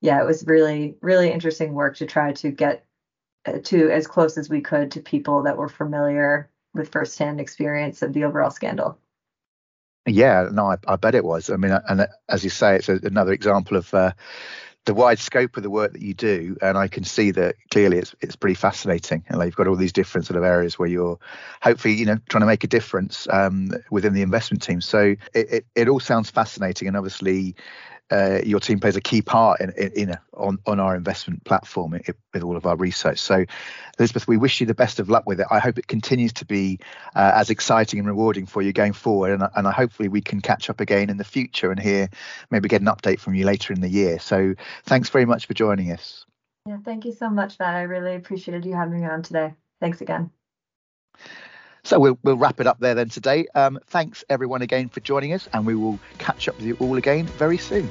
yeah, 0.00 0.20
it 0.22 0.26
was 0.26 0.46
really, 0.46 0.96
really 1.00 1.32
interesting 1.32 1.72
work 1.72 1.96
to 1.96 2.06
try 2.06 2.32
to 2.34 2.50
get 2.50 2.84
uh, 3.46 3.58
to 3.64 3.90
as 3.90 4.06
close 4.06 4.38
as 4.38 4.48
we 4.48 4.60
could 4.60 4.90
to 4.92 5.00
people 5.00 5.42
that 5.42 5.56
were 5.56 5.68
familiar 5.68 6.50
with 6.74 6.92
firsthand 6.92 7.40
experience 7.40 8.02
of 8.02 8.12
the 8.12 8.24
overall 8.24 8.50
scandal. 8.50 8.98
Yeah, 10.06 10.48
no, 10.52 10.66
I, 10.66 10.76
I 10.86 10.96
bet 10.96 11.14
it 11.14 11.24
was. 11.24 11.48
I 11.48 11.56
mean, 11.56 11.72
and 11.88 12.06
as 12.28 12.44
you 12.44 12.50
say, 12.50 12.76
it's 12.76 12.88
a, 12.88 13.00
another 13.04 13.32
example 13.32 13.76
of 13.78 13.92
uh, 13.94 14.12
the 14.84 14.92
wide 14.92 15.18
scope 15.18 15.56
of 15.56 15.62
the 15.62 15.70
work 15.70 15.92
that 15.94 16.02
you 16.02 16.12
do, 16.12 16.56
and 16.60 16.76
I 16.76 16.88
can 16.88 17.04
see 17.04 17.30
that 17.32 17.56
clearly 17.70 17.98
it's 17.98 18.14
it's 18.20 18.36
pretty 18.36 18.54
fascinating. 18.54 19.24
And 19.28 19.38
like 19.38 19.46
you've 19.46 19.56
got 19.56 19.66
all 19.66 19.76
these 19.76 19.94
different 19.94 20.26
sort 20.26 20.36
of 20.36 20.44
areas 20.44 20.78
where 20.78 20.88
you're 20.88 21.18
hopefully 21.62 21.94
you 21.94 22.04
know 22.04 22.18
trying 22.28 22.42
to 22.42 22.46
make 22.46 22.64
a 22.64 22.68
difference 22.68 23.26
um, 23.30 23.70
within 23.90 24.12
the 24.12 24.22
investment 24.22 24.62
team. 24.62 24.82
So 24.82 25.16
it, 25.34 25.52
it, 25.52 25.66
it 25.74 25.88
all 25.88 26.00
sounds 26.00 26.30
fascinating, 26.30 26.86
and 26.88 26.96
obviously 26.98 27.56
uh, 28.14 28.40
your 28.44 28.60
team 28.60 28.78
plays 28.78 28.94
a 28.94 29.00
key 29.00 29.20
part 29.22 29.60
in, 29.60 29.70
in, 29.70 29.92
in 29.92 30.18
on, 30.34 30.58
on 30.66 30.78
our 30.78 30.94
investment 30.94 31.42
platform 31.44 31.94
it, 31.94 32.16
with 32.32 32.44
all 32.44 32.56
of 32.56 32.64
our 32.64 32.76
research. 32.76 33.18
So, 33.18 33.44
Elizabeth, 33.98 34.28
we 34.28 34.36
wish 34.36 34.60
you 34.60 34.66
the 34.66 34.74
best 34.74 35.00
of 35.00 35.08
luck 35.08 35.24
with 35.26 35.40
it. 35.40 35.46
I 35.50 35.58
hope 35.58 35.78
it 35.78 35.88
continues 35.88 36.32
to 36.34 36.44
be 36.44 36.78
uh, 37.16 37.32
as 37.34 37.50
exciting 37.50 37.98
and 37.98 38.06
rewarding 38.06 38.46
for 38.46 38.62
you 38.62 38.72
going 38.72 38.92
forward. 38.92 39.32
And, 39.32 39.48
and 39.56 39.66
hopefully 39.66 40.08
we 40.08 40.20
can 40.20 40.40
catch 40.40 40.70
up 40.70 40.80
again 40.80 41.10
in 41.10 41.16
the 41.16 41.24
future 41.24 41.72
and 41.72 41.80
hear 41.80 42.08
maybe 42.50 42.68
get 42.68 42.80
an 42.80 42.86
update 42.86 43.18
from 43.18 43.34
you 43.34 43.44
later 43.44 43.72
in 43.72 43.80
the 43.80 43.88
year. 43.88 44.20
So, 44.20 44.54
thanks 44.84 45.08
very 45.08 45.24
much 45.24 45.46
for 45.46 45.54
joining 45.54 45.90
us. 45.90 46.24
Yeah, 46.66 46.78
thank 46.84 47.04
you 47.04 47.12
so 47.12 47.28
much, 47.28 47.58
Matt. 47.58 47.74
I 47.74 47.82
really 47.82 48.14
appreciated 48.14 48.64
you 48.64 48.74
having 48.74 49.00
me 49.00 49.06
on 49.06 49.22
today. 49.22 49.54
Thanks 49.80 50.00
again. 50.00 50.30
So 51.84 51.98
we'll, 51.98 52.18
we'll 52.22 52.38
wrap 52.38 52.60
it 52.60 52.66
up 52.66 52.80
there 52.80 52.94
then 52.94 53.10
today. 53.10 53.46
Um, 53.54 53.78
thanks 53.86 54.24
everyone 54.30 54.62
again 54.62 54.88
for 54.88 55.00
joining 55.00 55.34
us, 55.34 55.48
and 55.52 55.66
we 55.66 55.74
will 55.74 55.98
catch 56.18 56.48
up 56.48 56.56
with 56.56 56.64
you 56.64 56.76
all 56.80 56.96
again 56.96 57.26
very 57.26 57.58
soon. 57.58 57.90